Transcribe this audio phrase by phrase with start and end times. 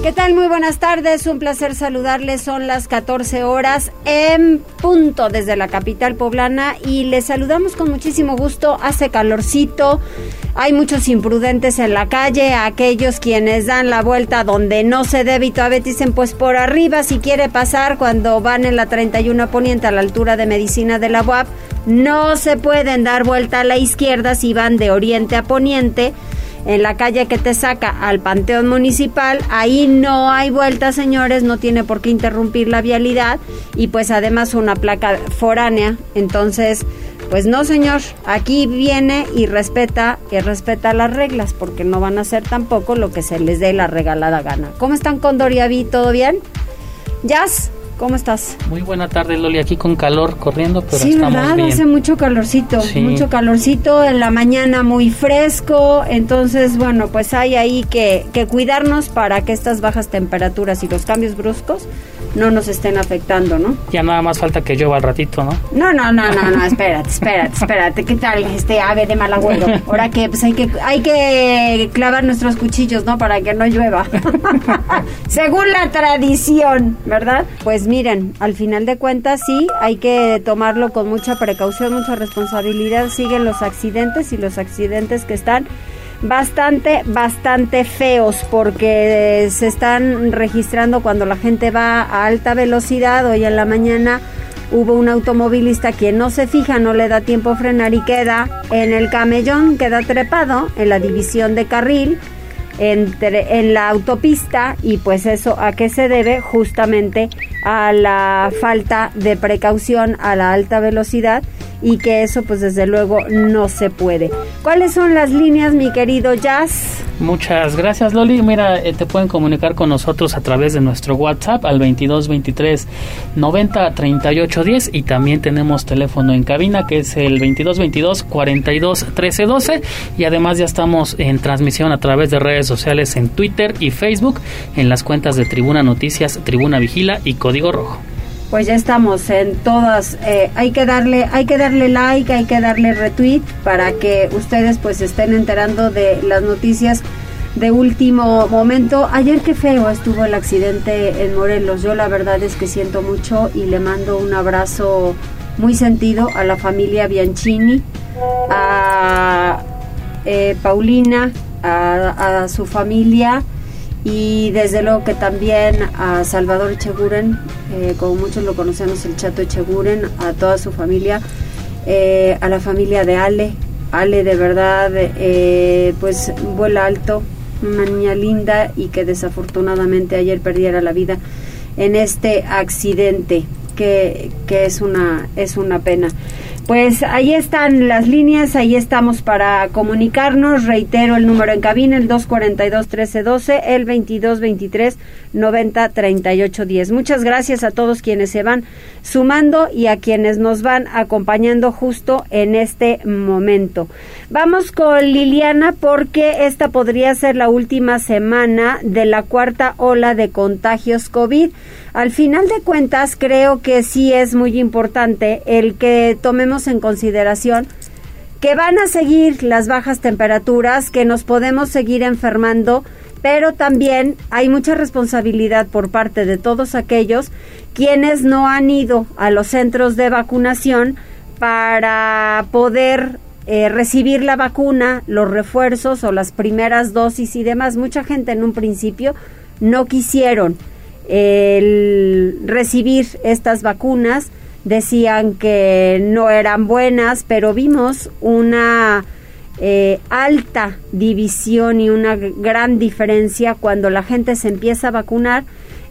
[0.00, 0.32] ¿Qué tal?
[0.32, 2.40] Muy buenas tardes, un placer saludarles.
[2.40, 8.36] Son las 14 horas en punto desde la capital poblana y les saludamos con muchísimo
[8.36, 8.78] gusto.
[8.80, 10.00] Hace calorcito,
[10.54, 15.46] hay muchos imprudentes en la calle, aquellos quienes dan la vuelta donde no se debe
[15.46, 19.88] y todavía dicen pues por arriba si quiere pasar cuando van en la 31 poniente
[19.88, 21.48] a la altura de medicina de la UAP.
[21.86, 26.14] No se pueden dar vuelta a la izquierda si van de oriente a poniente
[26.66, 31.58] en la calle que te saca al Panteón Municipal, ahí no hay vuelta, señores, no
[31.58, 33.38] tiene por qué interrumpir la vialidad
[33.76, 36.84] y pues además una placa foránea, entonces
[37.30, 42.22] pues no, señor, aquí viene y respeta y respeta las reglas porque no van a
[42.22, 44.70] hacer tampoco lo que se les dé la regalada gana.
[44.78, 45.84] ¿Cómo están con Doriaví?
[45.84, 46.38] ¿Todo bien?
[47.22, 48.56] Jazz, ¿Cómo estás?
[48.70, 49.58] Muy buena tarde, Loli.
[49.58, 51.56] Aquí con calor corriendo, pero sí, estamos ¿verdad?
[51.56, 51.72] bien.
[51.72, 54.04] Hace mucho calorcito, mucho calorcito.
[54.04, 56.04] En la mañana muy fresco.
[56.08, 61.04] Entonces, bueno, pues hay ahí que, que cuidarnos para que estas bajas temperaturas y los
[61.04, 61.88] cambios bruscos
[62.34, 63.76] no nos estén afectando, ¿no?
[63.90, 65.50] Ya nada más falta que llueva al ratito, ¿no?
[65.72, 68.04] No, no, no, no, no, espérate, espérate, espérate.
[68.04, 69.66] ¿Qué tal este ave de mal agüero?
[69.86, 73.18] Ahora que pues hay que hay que clavar nuestros cuchillos, ¿no?
[73.18, 74.06] Para que no llueva.
[75.28, 77.44] Según la tradición, ¿verdad?
[77.64, 83.08] Pues miren, al final de cuentas sí, hay que tomarlo con mucha precaución, mucha responsabilidad.
[83.08, 85.66] Siguen los accidentes y los accidentes que están
[86.22, 93.26] bastante, bastante feos porque se están registrando cuando la gente va a alta velocidad.
[93.26, 94.20] Hoy en la mañana
[94.70, 98.62] hubo un automovilista quien no se fija, no le da tiempo a frenar y queda
[98.70, 102.18] en el camellón, queda trepado en la división de carril.
[102.78, 107.28] Entre, en la autopista y pues eso a qué se debe justamente
[107.64, 111.42] a la falta de precaución a la alta velocidad
[111.82, 114.30] y que eso pues desde luego no se puede.
[114.62, 117.02] ¿Cuáles son las líneas, mi querido Jazz?
[117.20, 118.42] Muchas gracias, Loli.
[118.42, 122.86] Mira, eh, te pueden comunicar con nosotros a través de nuestro WhatsApp al 22 23
[123.34, 129.06] 90 38 10 y también tenemos teléfono en cabina que es el 22 22 42
[129.14, 129.82] 13 12
[130.16, 134.40] y además ya estamos en transmisión a través de redes sociales en Twitter y Facebook
[134.76, 138.00] en las cuentas de Tribuna Noticias, Tribuna Vigila y Código Rojo
[138.50, 142.60] pues ya estamos en todas eh, hay que darle hay que darle like hay que
[142.60, 147.02] darle retweet para que ustedes pues estén enterando de las noticias
[147.54, 149.08] de último momento.
[149.12, 151.82] Ayer qué feo estuvo el accidente en Morelos.
[151.82, 155.14] Yo la verdad es que siento mucho y le mando un abrazo
[155.56, 157.82] muy sentido a la familia Bianchini
[158.50, 159.60] a
[160.24, 161.32] eh, Paulina
[161.62, 163.42] a, a su familia
[164.04, 167.38] y desde luego que también a Salvador Echeguren,
[167.74, 171.20] eh, como muchos lo conocemos, el Chato Echeguren, a toda su familia,
[171.86, 173.52] eh, a la familia de Ale.
[173.90, 177.22] Ale de verdad, eh, pues vuela alto,
[177.62, 181.18] una niña linda y que desafortunadamente ayer perdiera la vida
[181.76, 183.44] en este accidente,
[183.76, 186.08] que, que es, una, es una pena.
[186.68, 190.66] Pues ahí están las líneas, ahí estamos para comunicarnos.
[190.66, 193.86] Reitero el número en cabina, el 242-1312, el
[195.34, 196.92] 2223-903810.
[196.92, 198.64] Muchas gracias a todos quienes se van
[199.02, 203.88] sumando y a quienes nos van acompañando justo en este momento.
[204.30, 210.30] Vamos con Liliana porque esta podría ser la última semana de la cuarta ola de
[210.30, 211.50] contagios COVID.
[211.92, 217.66] Al final de cuentas, creo que sí es muy importante el que tomemos en consideración
[218.40, 222.84] que van a seguir las bajas temperaturas, que nos podemos seguir enfermando,
[223.22, 227.30] pero también hay mucha responsabilidad por parte de todos aquellos
[227.74, 230.96] quienes no han ido a los centros de vacunación
[231.38, 237.76] para poder eh, recibir la vacuna, los refuerzos o las primeras dosis y demás.
[237.76, 239.14] Mucha gente en un principio
[239.60, 240.56] no quisieron
[241.08, 244.26] recibir estas vacunas,
[244.64, 249.06] decían que no eran buenas, pero vimos una
[249.60, 255.44] eh, alta división y una gran diferencia cuando la gente se empieza a vacunar,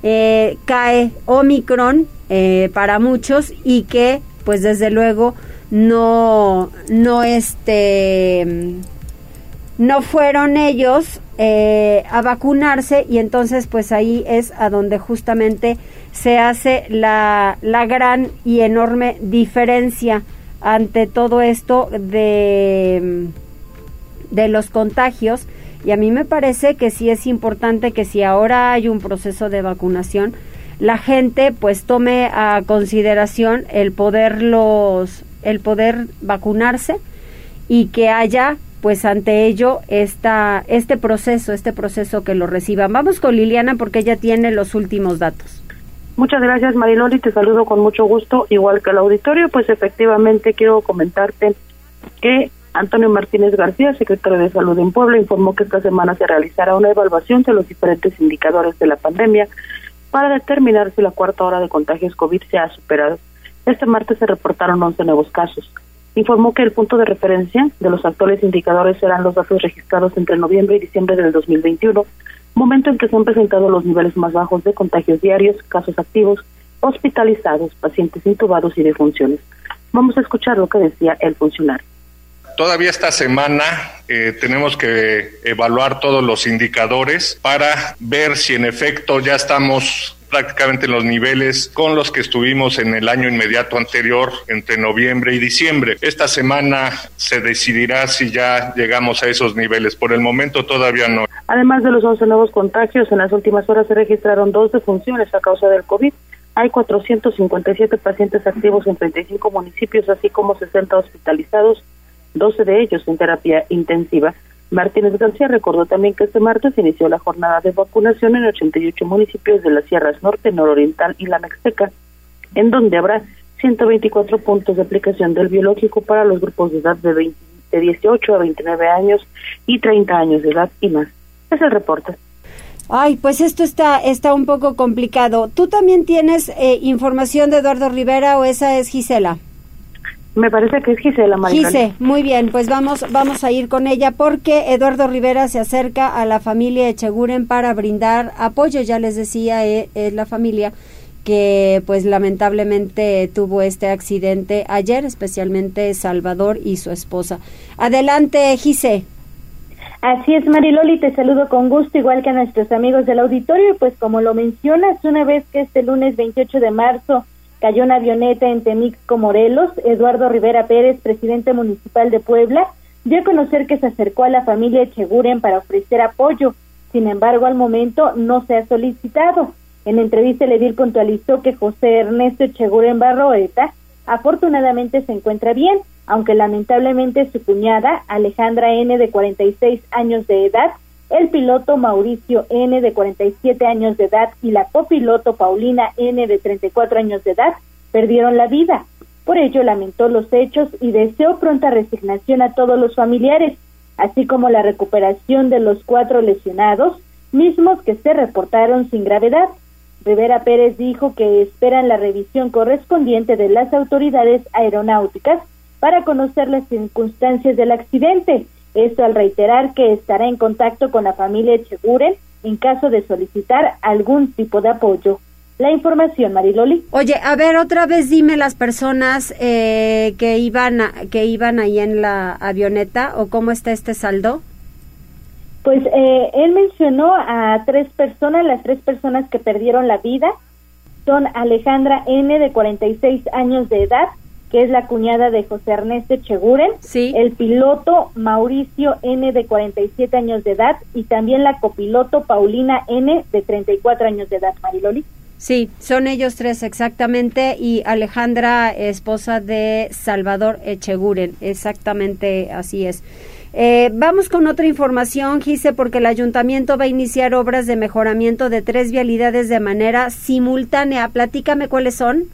[0.04, 5.34] eh, cae Omicron eh, para muchos y que pues desde luego
[5.72, 8.76] no, no este
[9.78, 15.78] no fueron ellos eh, a vacunarse y entonces pues ahí es a donde justamente
[16.12, 20.24] se hace la, la gran y enorme diferencia
[20.62, 23.28] ante todo esto de,
[24.32, 25.48] de los contagios
[25.86, 29.50] y a mí me parece que sí es importante que si ahora hay un proceso
[29.50, 30.34] de vacunación
[30.80, 36.98] la gente pues tome a consideración el poderlos el poder vacunarse
[37.68, 42.94] y que haya pues ante ello esta, este proceso, este proceso que lo reciban.
[42.94, 45.64] Vamos con Liliana porque ella tiene los últimos datos.
[46.16, 50.82] Muchas gracias Mariloli, te saludo con mucho gusto, igual que el auditorio, pues efectivamente quiero
[50.82, 51.54] comentarte
[52.22, 56.76] que Antonio Martínez García, secretario de Salud en Puebla, informó que esta semana se realizará
[56.76, 59.48] una evaluación de los diferentes indicadores de la pandemia
[60.12, 63.18] para determinar si la cuarta hora de contagios COVID se ha superado.
[63.66, 65.72] Este martes se reportaron 11 nuevos casos.
[66.16, 70.38] Informó que el punto de referencia de los actuales indicadores serán los datos registrados entre
[70.38, 72.06] noviembre y diciembre del 2021,
[72.56, 76.44] momento en que se han presentado los niveles más bajos de contagios diarios, casos activos,
[76.80, 79.40] hospitalizados, pacientes intubados y defunciones.
[79.92, 81.86] Vamos a escuchar lo que decía el funcionario.
[82.58, 83.64] Todavía esta semana
[84.08, 90.88] eh, tenemos que evaluar todos los indicadores para ver si en efecto ya estamos prácticamente
[90.88, 95.40] en los niveles con los que estuvimos en el año inmediato anterior, entre noviembre y
[95.40, 95.98] diciembre.
[96.02, 99.96] Esta semana se decidirá si ya llegamos a esos niveles.
[99.96, 101.26] Por el momento todavía no.
[101.46, 105.40] Además de los 11 nuevos contagios, en las últimas horas se registraron dos defunciones a
[105.42, 106.12] causa del COVID.
[106.56, 111.84] Hay 457 pacientes activos en 35 municipios, así como 60 hospitalizados
[112.34, 114.34] 12 de ellos en terapia intensiva.
[114.70, 119.64] Martínez García recordó también que este martes inició la jornada de vacunación en 88 municipios
[119.64, 121.92] de las Sierras Norte, Nororiental y la Mexteca,
[122.56, 123.24] en donde habrá
[123.62, 127.38] 124 puntos de aplicación del biológico para los grupos de edad de, 20,
[127.72, 129.26] de 18 a 29 años
[129.66, 131.08] y 30 años de edad y más.
[131.50, 132.16] Es el reporte.
[132.90, 135.50] Ay, pues esto está, está un poco complicado.
[135.54, 139.38] ¿Tú también tienes eh, información de Eduardo Rivera o esa es Gisela?
[140.38, 141.68] Me parece que es Gisela María.
[141.68, 146.22] Gise, muy bien, pues vamos, vamos a ir con ella porque Eduardo Rivera se acerca
[146.22, 148.82] a la familia Echeguren para brindar apoyo.
[148.82, 150.74] Ya les decía, eh, es la familia
[151.24, 157.40] que pues lamentablemente tuvo este accidente ayer, especialmente Salvador y su esposa.
[157.80, 159.06] Adelante, Gise.
[160.02, 163.96] Así es, Mariloli, te saludo con gusto, igual que a nuestros amigos del auditorio, pues
[163.98, 167.26] como lo mencionas, una vez que este lunes 28 de marzo
[167.60, 169.72] cayó una avioneta en Temixco, Morelos.
[169.84, 172.68] Eduardo Rivera Pérez, presidente municipal de Puebla,
[173.04, 176.54] dio a conocer que se acercó a la familia Echeguren para ofrecer apoyo.
[176.92, 179.54] Sin embargo, al momento no se ha solicitado.
[179.86, 183.74] En entrevista, el puntualizó que José Ernesto Echeguren Barroeta
[184.06, 190.72] afortunadamente se encuentra bien, aunque lamentablemente su cuñada, Alejandra N., de 46 años de edad,
[191.10, 196.38] el piloto Mauricio N de 47 años de edad y la copiloto Paulina N de
[196.38, 197.54] 34 años de edad
[197.92, 198.86] perdieron la vida.
[199.24, 203.58] Por ello lamentó los hechos y deseó pronta resignación a todos los familiares,
[203.98, 206.98] así como la recuperación de los cuatro lesionados,
[207.32, 209.50] mismos que se reportaron sin gravedad.
[210.06, 215.42] Rivera Pérez dijo que esperan la revisión correspondiente de las autoridades aeronáuticas
[215.80, 218.46] para conocer las circunstancias del accidente
[218.86, 223.74] esto al reiterar que estará en contacto con la familia Echeguren en caso de solicitar
[223.82, 225.20] algún tipo de apoyo.
[225.58, 226.86] La información, Mariloli.
[226.92, 230.80] Oye, a ver, otra vez dime las personas eh, que iban
[231.10, 234.42] que iban ahí en la avioneta o cómo está este saldo.
[235.64, 240.30] Pues eh, él mencionó a tres personas, las tres personas que perdieron la vida
[241.06, 244.08] son Alejandra N de 46 años de edad,
[244.52, 247.14] que es la cuñada de José Ernesto Cheguren, sí.
[247.16, 253.26] el piloto Mauricio N de 47 años de edad y también la copiloto Paulina N
[253.32, 255.04] de 34 años de edad, Mariloli.
[255.38, 263.04] Sí, son ellos tres exactamente y Alejandra, esposa de Salvador Echeguren, exactamente así es.
[263.54, 268.50] Eh, vamos con otra información, Gise, porque el ayuntamiento va a iniciar obras de mejoramiento
[268.50, 271.08] de tres vialidades de manera simultánea.
[271.10, 272.26] Platícame cuáles son.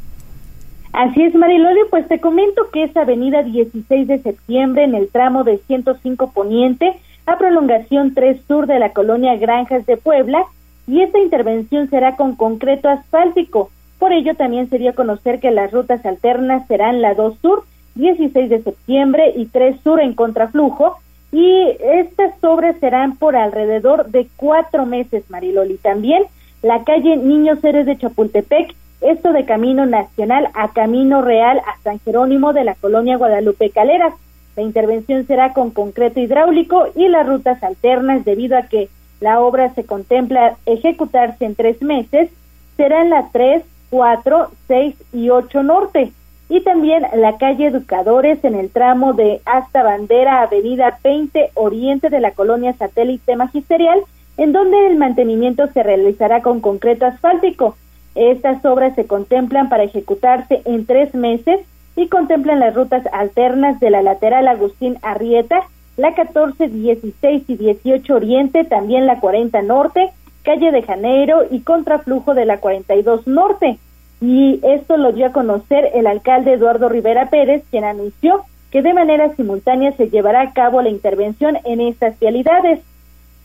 [0.94, 5.44] Así es, Mariloli, pues te comento que es Avenida 16 de septiembre en el tramo
[5.44, 6.94] de 105 Poniente
[7.26, 10.46] a prolongación 3 Sur de la colonia Granjas de Puebla
[10.86, 13.72] y esta intervención será con concreto asfáltico.
[13.98, 17.64] Por ello también se dio a conocer que las rutas alternas serán la 2 Sur,
[17.96, 21.00] 16 de septiembre y 3 Sur en contraflujo
[21.32, 25.78] y estas obras serán por alrededor de cuatro meses, Mariloli.
[25.78, 26.22] También
[26.62, 32.00] la calle Niños Ceres de Chapultepec esto de Camino Nacional a Camino Real a San
[32.00, 34.14] Jerónimo de la colonia Guadalupe Caleras.
[34.56, 39.74] La intervención será con concreto hidráulico y las rutas alternas debido a que la obra
[39.74, 42.30] se contempla ejecutarse en tres meses,
[42.78, 46.12] serán la 3, 4, 6 y 8 norte
[46.50, 52.20] y también la calle Educadores en el tramo de hasta Bandera Avenida 20 Oriente de
[52.20, 54.02] la colonia Satélite Magisterial,
[54.38, 57.76] en donde el mantenimiento se realizará con concreto asfáltico.
[58.16, 61.62] Estas obras se contemplan para ejecutarse en tres meses
[61.96, 65.64] y contemplan las rutas alternas de la lateral Agustín Arrieta
[65.98, 70.10] la 14, 16 y 18 Oriente, también la 40 Norte,
[70.44, 73.78] calle de Janeiro y contraflujo de la 42 Norte.
[74.20, 78.94] Y esto lo dio a conocer el alcalde Eduardo Rivera Pérez, quien anunció que de
[78.94, 82.80] manera simultánea se llevará a cabo la intervención en estas vialidades.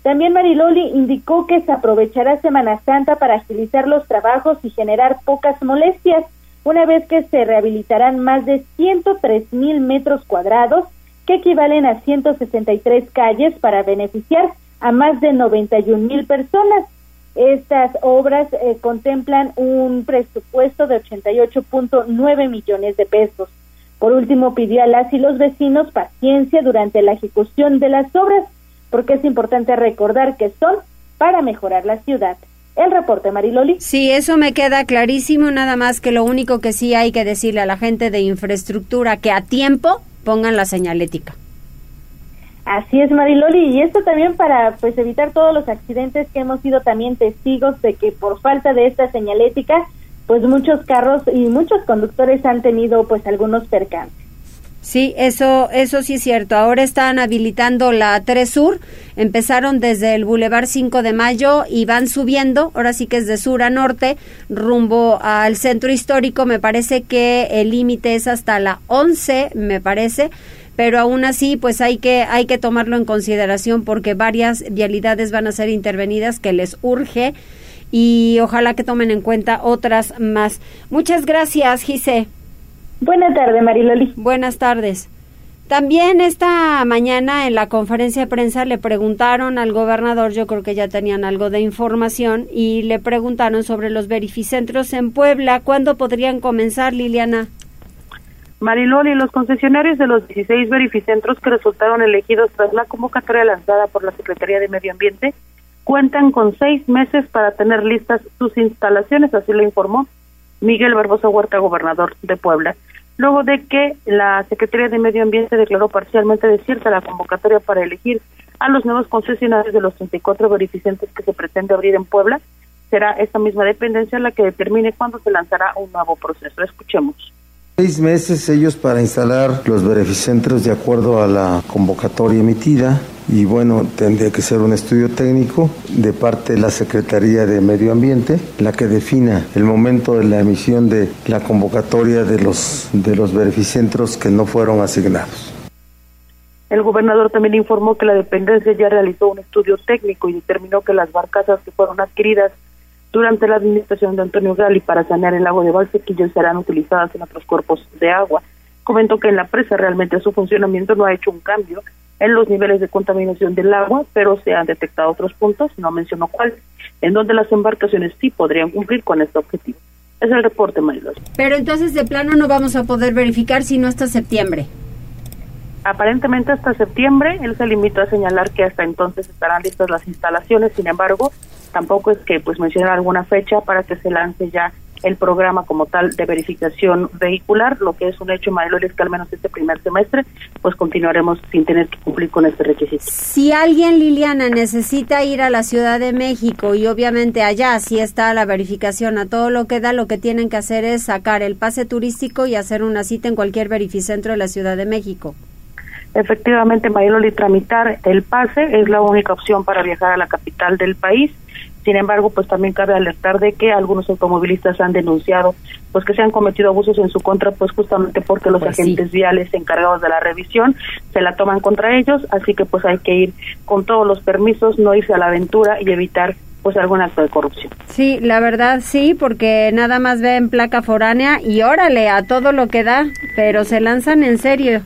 [0.09, 5.63] También Mariloli indicó que se aprovechará Semana Santa para agilizar los trabajos y generar pocas
[5.63, 6.25] molestias,
[6.65, 10.87] una vez que se rehabilitarán más de 103 mil metros cuadrados,
[11.27, 14.49] que equivalen a 163 calles para beneficiar
[14.81, 16.87] a más de 91 mil personas.
[17.35, 23.51] Estas obras eh, contemplan un presupuesto de 88.9 millones de pesos.
[23.99, 28.45] Por último, pidió a las y los vecinos paciencia durante la ejecución de las obras,
[28.91, 30.77] porque es importante recordar que son
[31.19, 32.37] para mejorar la ciudad.
[32.77, 33.81] El reporte, Mariloli.
[33.81, 37.61] Sí, eso me queda clarísimo, nada más que lo único que sí hay que decirle
[37.61, 41.35] a la gente de infraestructura que a tiempo pongan la señalética.
[42.65, 46.83] Así es, Mariloli, y esto también para pues evitar todos los accidentes que hemos sido
[46.83, 49.87] también testigos de que por falta de esta señalética
[50.29, 54.28] pues muchos carros y muchos conductores han tenido pues algunos percances.
[54.81, 56.57] Sí, eso, eso sí es cierto.
[56.57, 58.81] Ahora están habilitando la 3 Sur.
[59.17, 62.71] Empezaron desde el Boulevard 5 de Mayo y van subiendo.
[62.75, 64.17] Ahora sí que es de sur a norte,
[64.49, 66.47] rumbo al centro histórico.
[66.47, 70.31] Me parece que el límite es hasta la 11, me parece.
[70.77, 75.49] Pero aún así, pues hay que, hay que tomarlo en consideración porque varias vialidades van
[75.49, 77.35] a ser intervenidas que les urge
[77.91, 80.61] y ojalá que tomen en cuenta otras más.
[80.89, 82.29] Muchas gracias, Gise.
[83.01, 84.13] Buenas tardes, Mariloli.
[84.17, 85.09] Buenas tardes.
[85.69, 90.75] También esta mañana en la conferencia de prensa le preguntaron al gobernador, yo creo que
[90.75, 95.61] ya tenían algo de información, y le preguntaron sobre los verificentros en Puebla.
[95.61, 97.49] ¿Cuándo podrían comenzar, Liliana?
[98.61, 104.03] Mariloli, los concesionarios de los 16 verificentros que resultaron elegidos tras la convocatoria lanzada por
[104.03, 105.35] la Secretaría de Medio Ambiente
[105.85, 110.07] cuentan con seis meses para tener listas sus instalaciones, así lo informó
[110.61, 112.77] Miguel Barbosa Huerta, gobernador de Puebla,
[113.17, 118.21] luego de que la Secretaría de Medio Ambiente declaró parcialmente desierta la convocatoria para elegir
[118.59, 122.41] a los nuevos concesionarios de los 34 verificentes que se pretende abrir en Puebla.
[122.91, 126.63] Será esta misma dependencia la que determine cuándo se lanzará un nuevo proceso.
[126.63, 127.33] Escuchemos.
[127.77, 133.87] Seis meses ellos para instalar los beneficentros de acuerdo a la convocatoria emitida y bueno,
[133.97, 138.73] tendría que ser un estudio técnico de parte de la Secretaría de Medio Ambiente, la
[138.73, 144.17] que defina el momento de la emisión de la convocatoria de los, de los beneficentros
[144.17, 145.53] que no fueron asignados.
[146.71, 150.95] El gobernador también informó que la dependencia ya realizó un estudio técnico y determinó que
[150.95, 152.53] las barcazas que fueron adquiridas
[153.13, 157.23] durante la administración de Antonio Gali para sanear el lago de Valsequillo serán utilizadas en
[157.23, 158.43] otros cuerpos de agua.
[158.85, 161.83] Comentó que en la presa realmente su funcionamiento no ha hecho un cambio
[162.21, 166.27] en los niveles de contaminación del agua, pero se han detectado otros puntos, no mencionó
[166.27, 166.57] cuáles,
[167.01, 169.79] en donde las embarcaciones sí podrían cumplir con este objetivo.
[170.21, 171.15] Es el reporte, Marilos.
[171.37, 174.67] Pero entonces de plano no vamos a poder verificar sino hasta septiembre.
[175.85, 180.73] Aparentemente hasta septiembre, él se limitó a señalar que hasta entonces estarán listas las instalaciones,
[180.73, 181.31] sin embargo,
[181.73, 185.87] tampoco es que pues mencionar alguna fecha para que se lance ya el programa como
[185.87, 189.49] tal de verificación vehicular, lo que es un hecho, Manuel, es que al menos este
[189.49, 190.25] primer semestre,
[190.61, 193.03] pues continuaremos sin tener que cumplir con este requisito.
[193.07, 198.33] Si alguien, Liliana, necesita ir a la Ciudad de México y obviamente allá sí está
[198.35, 201.57] la verificación a todo lo que da, lo que tienen que hacer es sacar el
[201.57, 205.35] pase turístico y hacer una cita en cualquier verificentro de la Ciudad de México.
[206.15, 210.97] Efectivamente, Mayololi, tramitar el pase es la única opción para viajar a la capital del
[210.97, 211.31] país
[211.89, 215.55] sin embargo, pues también cabe alertar de que algunos automovilistas han denunciado
[215.91, 219.11] pues que se han cometido abusos en su contra, pues justamente porque los pues agentes
[219.11, 220.77] viales encargados de la revisión
[221.15, 223.33] se la toman contra ellos, así que pues hay que ir
[223.65, 227.31] con todos los permisos, no irse a la aventura y evitar pues algún acto de
[227.31, 227.73] corrupción.
[227.87, 232.69] Sí, la verdad sí, porque nada más ven placa foránea y órale a todo lo
[232.69, 234.83] que da, pero se lanzan en serio.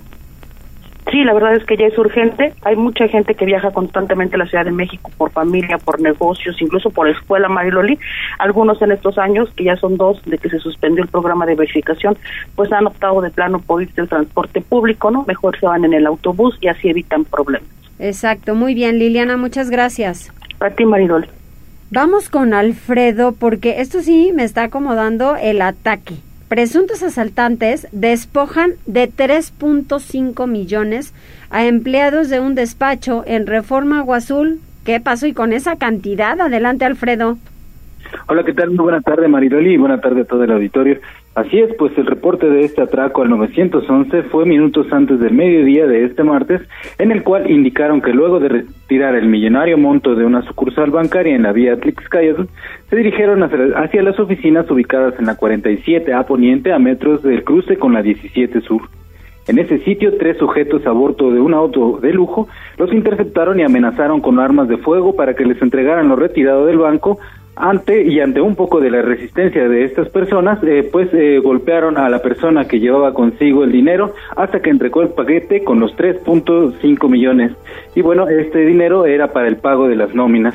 [1.13, 2.55] Sí, la verdad es que ya es urgente.
[2.63, 6.57] Hay mucha gente que viaja constantemente a la Ciudad de México por familia, por negocios,
[6.63, 7.99] incluso por escuela, Mariloli.
[8.39, 11.55] Algunos en estos años, que ya son dos de que se suspendió el programa de
[11.55, 12.17] verificación,
[12.57, 15.25] pues han optado de plano por irse al transporte público, ¿no?
[15.29, 17.69] Mejor se van en el autobús y así evitan problemas.
[17.99, 20.33] Exacto, muy bien, Liliana, muchas gracias.
[20.61, 21.29] A ti, Mariloli.
[21.91, 26.15] Vamos con Alfredo, porque esto sí me está acomodando el ataque
[26.53, 31.15] presuntos asaltantes despojan de 3.5 millones
[31.49, 34.61] a empleados de un despacho en Reforma Aguazul.
[34.85, 36.39] ¿Qué pasó y con esa cantidad?
[36.39, 37.39] Adelante, Alfredo.
[38.29, 38.69] Hola, ¿qué tal?
[38.69, 41.01] Muy buena tarde, Mariloli, y buena tarde a todo el auditorio.
[41.35, 45.87] Así es, pues el reporte de este atraco al 911 fue minutos antes del mediodía
[45.87, 46.61] de este martes,
[46.99, 51.35] en el cual indicaron que luego de retirar el millonario monto de una sucursal bancaria
[51.35, 52.45] en la vía Tlixcayotl,
[52.91, 57.79] se dirigieron hacia las oficinas ubicadas en la 47 A Poniente a metros del cruce
[57.79, 58.83] con la 17 Sur.
[59.49, 62.47] En ese sitio, tres sujetos a bordo de un auto de lujo
[62.77, 66.79] los interceptaron y amenazaron con armas de fuego para que les entregaran lo retirado del
[66.79, 67.19] banco,
[67.57, 71.99] ante y ante un poco de la resistencia de estas personas, eh, pues eh, golpearon
[71.99, 75.95] a la persona que llevaba consigo el dinero hasta que entregó el paquete con los
[75.97, 77.53] 3.5 millones.
[77.95, 80.55] Y bueno, este dinero era para el pago de las nóminas.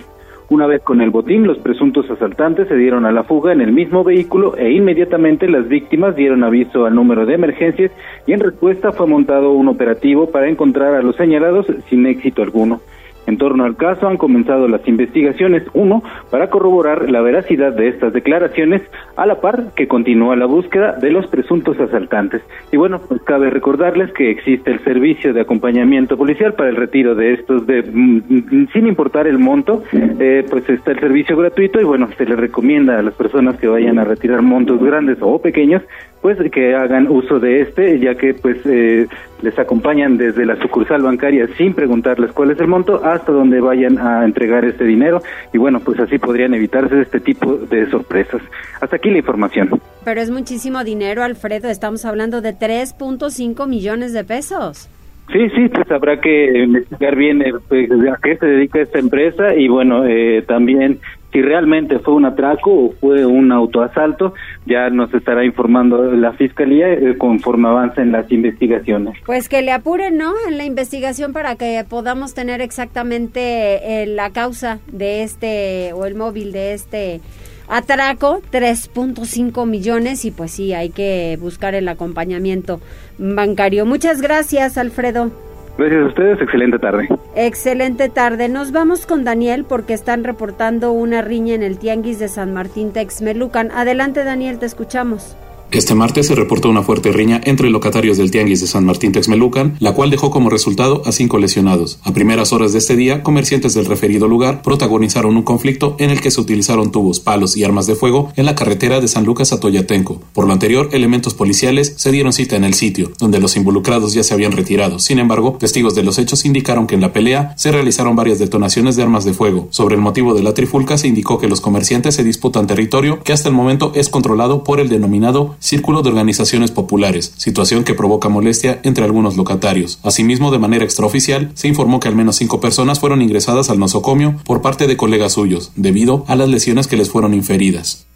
[0.49, 3.73] Una vez con el botín, los presuntos asaltantes se dieron a la fuga en el
[3.73, 7.91] mismo vehículo e inmediatamente las víctimas dieron aviso al número de emergencias
[8.25, 12.79] y en respuesta fue montado un operativo para encontrar a los señalados sin éxito alguno.
[13.27, 18.13] En torno al caso han comenzado las investigaciones, uno, para corroborar la veracidad de estas
[18.13, 18.81] declaraciones,
[19.15, 22.41] a la par que continúa la búsqueda de los presuntos asaltantes.
[22.71, 27.15] Y bueno, pues cabe recordarles que existe el servicio de acompañamiento policial para el retiro
[27.15, 31.81] de estos, de, mm, mm, sin importar el monto, eh, pues está el servicio gratuito
[31.81, 35.39] y bueno, se le recomienda a las personas que vayan a retirar montos grandes o
[35.41, 35.83] pequeños,
[36.21, 39.07] pues que hagan uso de este, ya que pues eh,
[39.41, 43.97] les acompañan desde la sucursal bancaria sin preguntarles cuál es el monto hasta donde vayan
[43.97, 45.21] a entregar este dinero
[45.53, 48.41] y bueno, pues así podrían evitarse este tipo de sorpresas.
[48.81, 49.81] Hasta aquí la información.
[50.03, 54.89] Pero es muchísimo dinero, Alfredo, estamos hablando de 3.5 millones de pesos.
[55.31, 59.53] Sí, sí, pues habrá que investigar bien eh, pues, a qué se dedica esta empresa
[59.55, 60.99] y bueno, eh, también
[61.31, 64.33] si realmente fue un atraco o fue un autoasalto,
[64.65, 69.17] ya nos estará informando la Fiscalía eh, conforme avancen las investigaciones.
[69.25, 70.33] Pues que le apuren, ¿no?
[70.47, 76.15] En la investigación para que podamos tener exactamente eh, la causa de este o el
[76.15, 77.21] móvil de este
[77.67, 82.79] atraco, 3.5 millones y pues sí, hay que buscar el acompañamiento
[83.17, 83.85] bancario.
[83.85, 85.31] Muchas gracias, Alfredo.
[85.77, 87.07] Gracias a ustedes, excelente tarde.
[87.35, 88.49] Excelente tarde.
[88.49, 92.93] Nos vamos con Daniel porque están reportando una riña en el Tianguis de San Martín
[92.93, 93.71] Texmelucan.
[93.71, 95.37] Adelante Daniel, te escuchamos.
[95.69, 99.75] Este martes se reportó una fuerte riña entre locatarios del Tianguis de San Martín Texmelucan,
[99.79, 101.99] la cual dejó como resultado a cinco lesionados.
[102.03, 106.21] A primeras horas de este día, comerciantes del referido lugar protagonizaron un conflicto en el
[106.21, 109.51] que se utilizaron tubos, palos y armas de fuego en la carretera de San Lucas
[109.51, 110.21] a Toyatenco.
[110.31, 114.23] Por lo anterior, elementos policiales se dieron cita en el sitio, donde los involucrados ya
[114.23, 114.99] se habían retirado.
[114.99, 118.95] Sin embargo, testigos de los hechos indicaron que en la pelea se realizaron varias detonaciones
[118.95, 119.67] de armas de fuego.
[119.71, 123.33] Sobre el motivo de la trifulca se indicó que los comerciantes se disputan territorio que
[123.33, 128.29] hasta el momento es controlado por el denominado Círculo de Organizaciones Populares, situación que provoca
[128.29, 129.99] molestia entre algunos locatarios.
[130.03, 134.35] Asimismo, de manera extraoficial, se informó que al menos cinco personas fueron ingresadas al nosocomio
[134.45, 138.07] por parte de colegas suyos, debido a las lesiones que les fueron inferidas.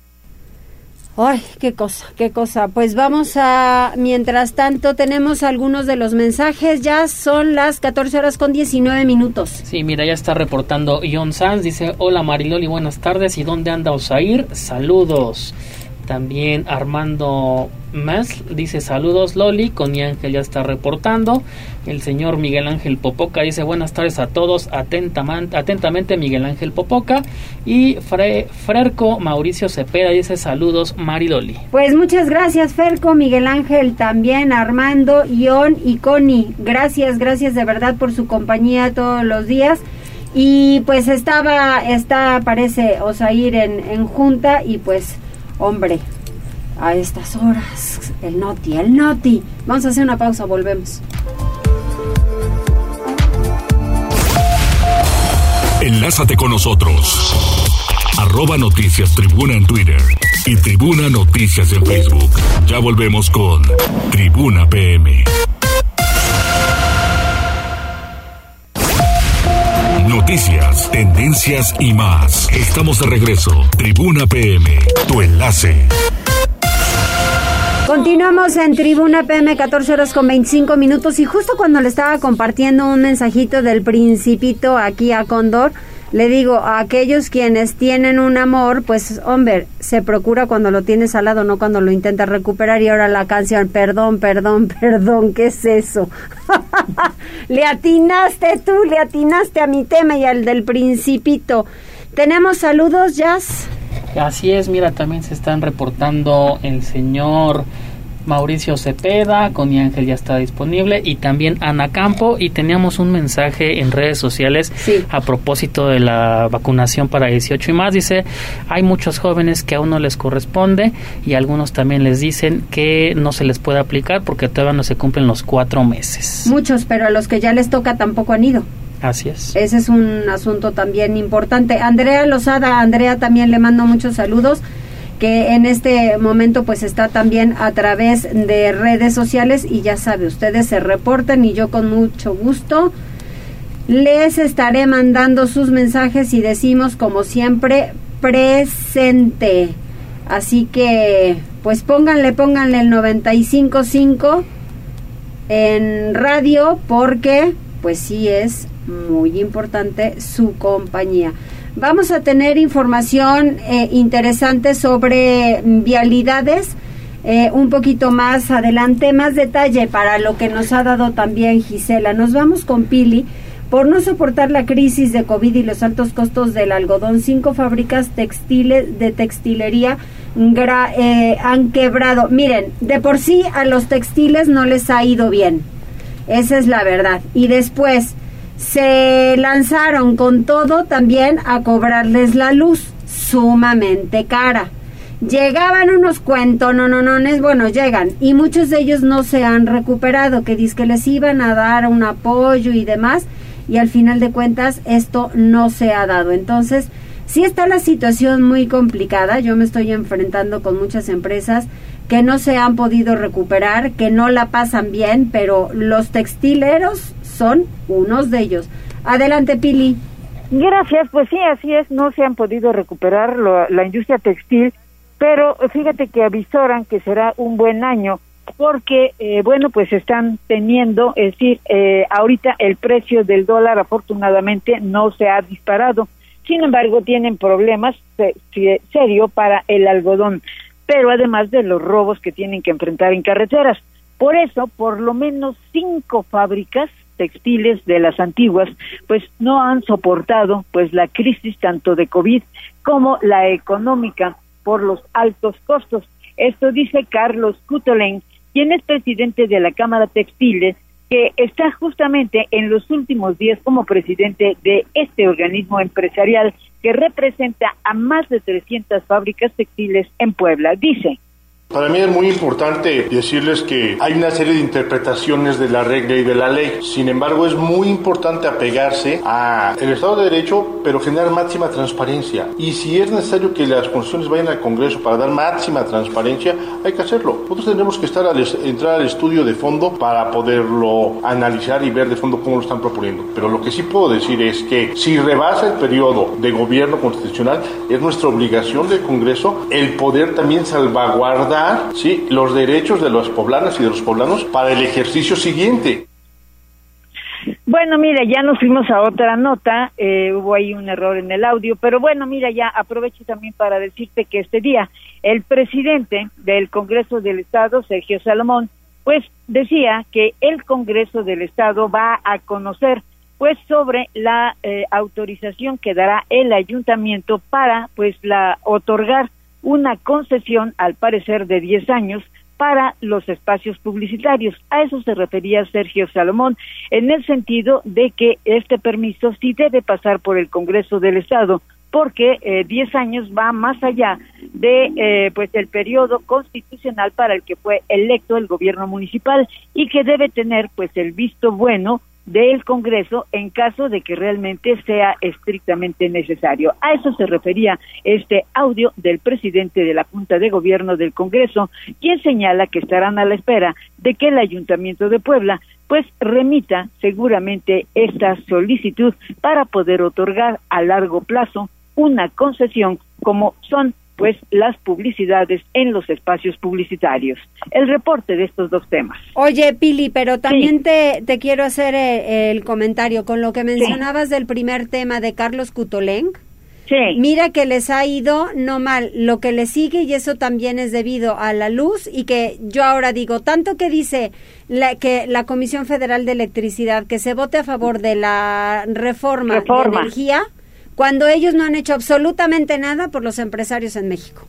[1.18, 2.70] Ay, qué cosa, qué cosa.
[2.70, 6.82] Pues vamos a, mientras tanto, tenemos algunos de los mensajes.
[6.82, 9.50] Ya son las 14 horas con 19 minutos.
[9.50, 11.64] Sí, mira, ya está reportando Ion Sanz.
[11.64, 13.38] Dice, hola Mariloli, buenas tardes.
[13.38, 14.48] ¿Y dónde anda Osair?
[14.54, 15.54] Saludos.
[16.12, 21.42] También Armando Más dice saludos Loli, con Ángel ya está reportando.
[21.86, 27.24] El señor Miguel Ángel Popoca dice buenas tardes a todos, atentamente, atentamente Miguel Ángel Popoca.
[27.66, 28.48] Y Fre,
[29.22, 31.56] Mauricio Cepeda dice saludos Mariloli.
[31.72, 36.50] Pues muchas gracias Ferco, Miguel Ángel también, Armando, Ion y Connie.
[36.58, 39.80] Gracias, gracias de verdad por su compañía todos los días.
[40.36, 45.16] Y pues estaba, está, parece Osair en, en junta y pues
[45.62, 46.00] Hombre,
[46.80, 49.44] a estas horas, el noti, el noti.
[49.68, 51.02] Vamos a hacer una pausa, volvemos.
[55.82, 57.36] Enlázate con nosotros.
[58.18, 60.02] Arroba Noticias Tribuna en Twitter
[60.48, 62.32] y Tribuna Noticias en Facebook.
[62.66, 63.62] Ya volvemos con
[64.10, 65.24] Tribuna PM.
[70.32, 72.48] Noticias, tendencias y más.
[72.54, 73.52] Estamos de regreso.
[73.78, 75.90] Tribuna PM, tu enlace.
[77.86, 82.86] Continuamos en Tribuna PM 14 horas con 25 minutos y justo cuando le estaba compartiendo
[82.86, 85.74] un mensajito del principito aquí a Condor,
[86.12, 91.16] le digo, a aquellos quienes tienen un amor, pues hombre, se procura cuando lo tienes
[91.16, 92.82] al lado, no cuando lo intentas recuperar.
[92.82, 96.10] Y ahora la canción, perdón, perdón, perdón, ¿qué es eso?
[97.48, 101.66] le atinaste tú, le atinaste a mi tema y al del principito.
[102.14, 103.68] ¿Tenemos saludos, Jazz?
[104.20, 107.64] Así es, mira, también se están reportando el señor
[108.26, 113.80] Mauricio Cepeda, con Ángel ya está disponible y también Ana Campo y teníamos un mensaje
[113.80, 114.72] en redes sociales
[115.10, 117.94] a propósito de la vacunación para 18 y más.
[117.94, 118.24] Dice,
[118.70, 120.94] hay muchos jóvenes que aún no les corresponde
[121.26, 124.96] y algunos también les dicen que no se les puede aplicar porque todavía no se
[124.96, 126.46] cumplen los cuatro meses.
[126.48, 128.64] Muchos, pero a los que ya les toca tampoco han ido.
[129.02, 129.56] Así es.
[129.56, 131.80] Ese es un asunto también importante.
[131.80, 134.62] Andrea Lozada, Andrea también le mando muchos saludos
[135.22, 140.26] que en este momento pues está también a través de redes sociales y ya sabe,
[140.26, 142.92] ustedes se reportan y yo con mucho gusto
[143.88, 149.70] les estaré mandando sus mensajes y decimos como siempre presente.
[150.28, 154.44] Así que pues pónganle, pónganle el 955
[155.50, 157.54] en radio porque
[157.84, 161.32] pues sí es muy importante su compañía.
[161.76, 166.76] Vamos a tener información eh, interesante sobre vialidades.
[167.24, 172.14] Eh, un poquito más adelante, más detalle para lo que nos ha dado también Gisela.
[172.14, 173.26] Nos vamos con Pili.
[173.70, 178.10] Por no soportar la crisis de COVID y los altos costos del algodón, cinco fábricas
[178.10, 179.98] textiles de textilería
[180.98, 182.28] eh, han quebrado.
[182.28, 185.62] Miren, de por sí a los textiles no les ha ido bien.
[186.28, 187.22] Esa es la verdad.
[187.34, 188.14] Y después,
[188.62, 194.70] se lanzaron con todo también a cobrarles la luz, sumamente cara.
[195.28, 199.66] Llegaban unos cuentos, no, no, no, bueno, llegan, y muchos de ellos no se han
[199.66, 203.26] recuperado, que dice que les iban a dar un apoyo y demás,
[203.68, 206.32] y al final de cuentas esto no se ha dado.
[206.32, 206.88] Entonces,
[207.26, 211.66] sí está la situación muy complicada, yo me estoy enfrentando con muchas empresas
[212.08, 217.66] que no se han podido recuperar, que no la pasan bien, pero los textileros son
[217.88, 218.70] unos de ellos.
[219.04, 219.96] Adelante, Pili.
[220.52, 224.74] Gracias, pues sí, así es, no se han podido recuperar la industria textil,
[225.18, 228.20] pero fíjate que avisoran que será un buen año
[228.58, 234.80] porque, eh, bueno, pues están teniendo, es decir, eh, ahorita el precio del dólar afortunadamente
[234.82, 236.08] no se ha disparado,
[236.46, 240.42] sin embargo tienen problemas serios serio para el algodón,
[240.86, 243.78] pero además de los robos que tienen que enfrentar en carreteras.
[244.18, 246.90] Por eso, por lo menos cinco fábricas
[247.22, 248.68] textiles de las antiguas
[249.06, 252.42] pues no han soportado pues la crisis tanto de COVID
[252.82, 256.04] como la económica por los altos costos.
[256.36, 260.76] Esto dice Carlos Cutolen, quien es presidente de la Cámara Textiles,
[261.12, 267.76] que está justamente en los últimos días como presidente de este organismo empresarial que representa
[267.84, 270.74] a más de 300 fábricas textiles en Puebla.
[270.76, 271.20] Dice,
[271.72, 276.16] para mí es muy importante decirles que hay una serie de interpretaciones de la regla
[276.16, 276.80] y de la ley.
[276.82, 282.50] Sin embargo, es muy importante apegarse al Estado de Derecho, pero generar máxima transparencia.
[282.58, 286.94] Y si es necesario que las constituciones vayan al Congreso para dar máxima transparencia, hay
[286.94, 287.40] que hacerlo.
[287.44, 292.10] Nosotros tendremos que estar al, entrar al estudio de fondo para poderlo analizar y ver
[292.10, 293.24] de fondo cómo lo están proponiendo.
[293.34, 297.62] Pero lo que sí puedo decir es que si rebasa el periodo de gobierno constitucional,
[297.90, 301.61] es nuestra obligación del Congreso el poder también salvaguardar
[301.94, 302.28] ¿sí?
[302.30, 306.06] los derechos de las poblanas y de los poblanos para el ejercicio siguiente.
[307.66, 311.44] Bueno, mira, ya nos fuimos a otra nota, eh, hubo ahí un error en el
[311.44, 314.90] audio, pero bueno, mira, ya aprovecho también para decirte que este día
[315.24, 318.70] el presidente del Congreso del Estado, Sergio Salomón,
[319.04, 323.02] pues decía que el Congreso del Estado va a conocer
[323.38, 330.74] pues sobre la eh, autorización que dará el ayuntamiento para pues la otorgar una concesión,
[330.78, 332.24] al parecer, de 10 años
[332.58, 334.56] para los espacios publicitarios.
[334.70, 336.58] A eso se refería Sergio Salomón,
[336.92, 341.62] en el sentido de que este permiso sí debe pasar por el Congreso del Estado,
[341.90, 344.20] porque eh, 10 años va más allá
[344.54, 349.90] de eh, pues el periodo constitucional para el que fue electo el gobierno municipal y
[349.90, 355.16] que debe tener pues el visto bueno del Congreso en caso de que realmente sea
[355.22, 356.74] estrictamente necesario.
[356.82, 361.70] A eso se refería este audio del presidente de la Junta de Gobierno del Congreso,
[362.00, 366.88] quien señala que estarán a la espera de que el Ayuntamiento de Puebla pues remita
[367.02, 374.78] seguramente esta solicitud para poder otorgar a largo plazo una concesión como son pues las
[374.78, 377.40] publicidades en los espacios publicitarios.
[377.72, 379.18] El reporte de estos dos temas.
[379.34, 384.30] Oye, Pili, pero también te, te, quiero hacer eh, el, comentario con lo que mencionabas
[384.30, 386.34] del primer tema de Carlos Cutoleng.
[386.88, 387.18] Sí.
[387.18, 390.92] Mira que les ha ido no mal lo que le sigue y eso también es
[390.92, 394.32] debido a la luz y que yo ahora digo, tanto que dice
[394.68, 399.62] la, que la Comisión Federal de Electricidad que se vote a favor de la reforma.
[399.62, 399.64] de
[400.00, 400.44] energía,
[401.02, 404.48] cuando ellos no han hecho absolutamente nada por los empresarios en México.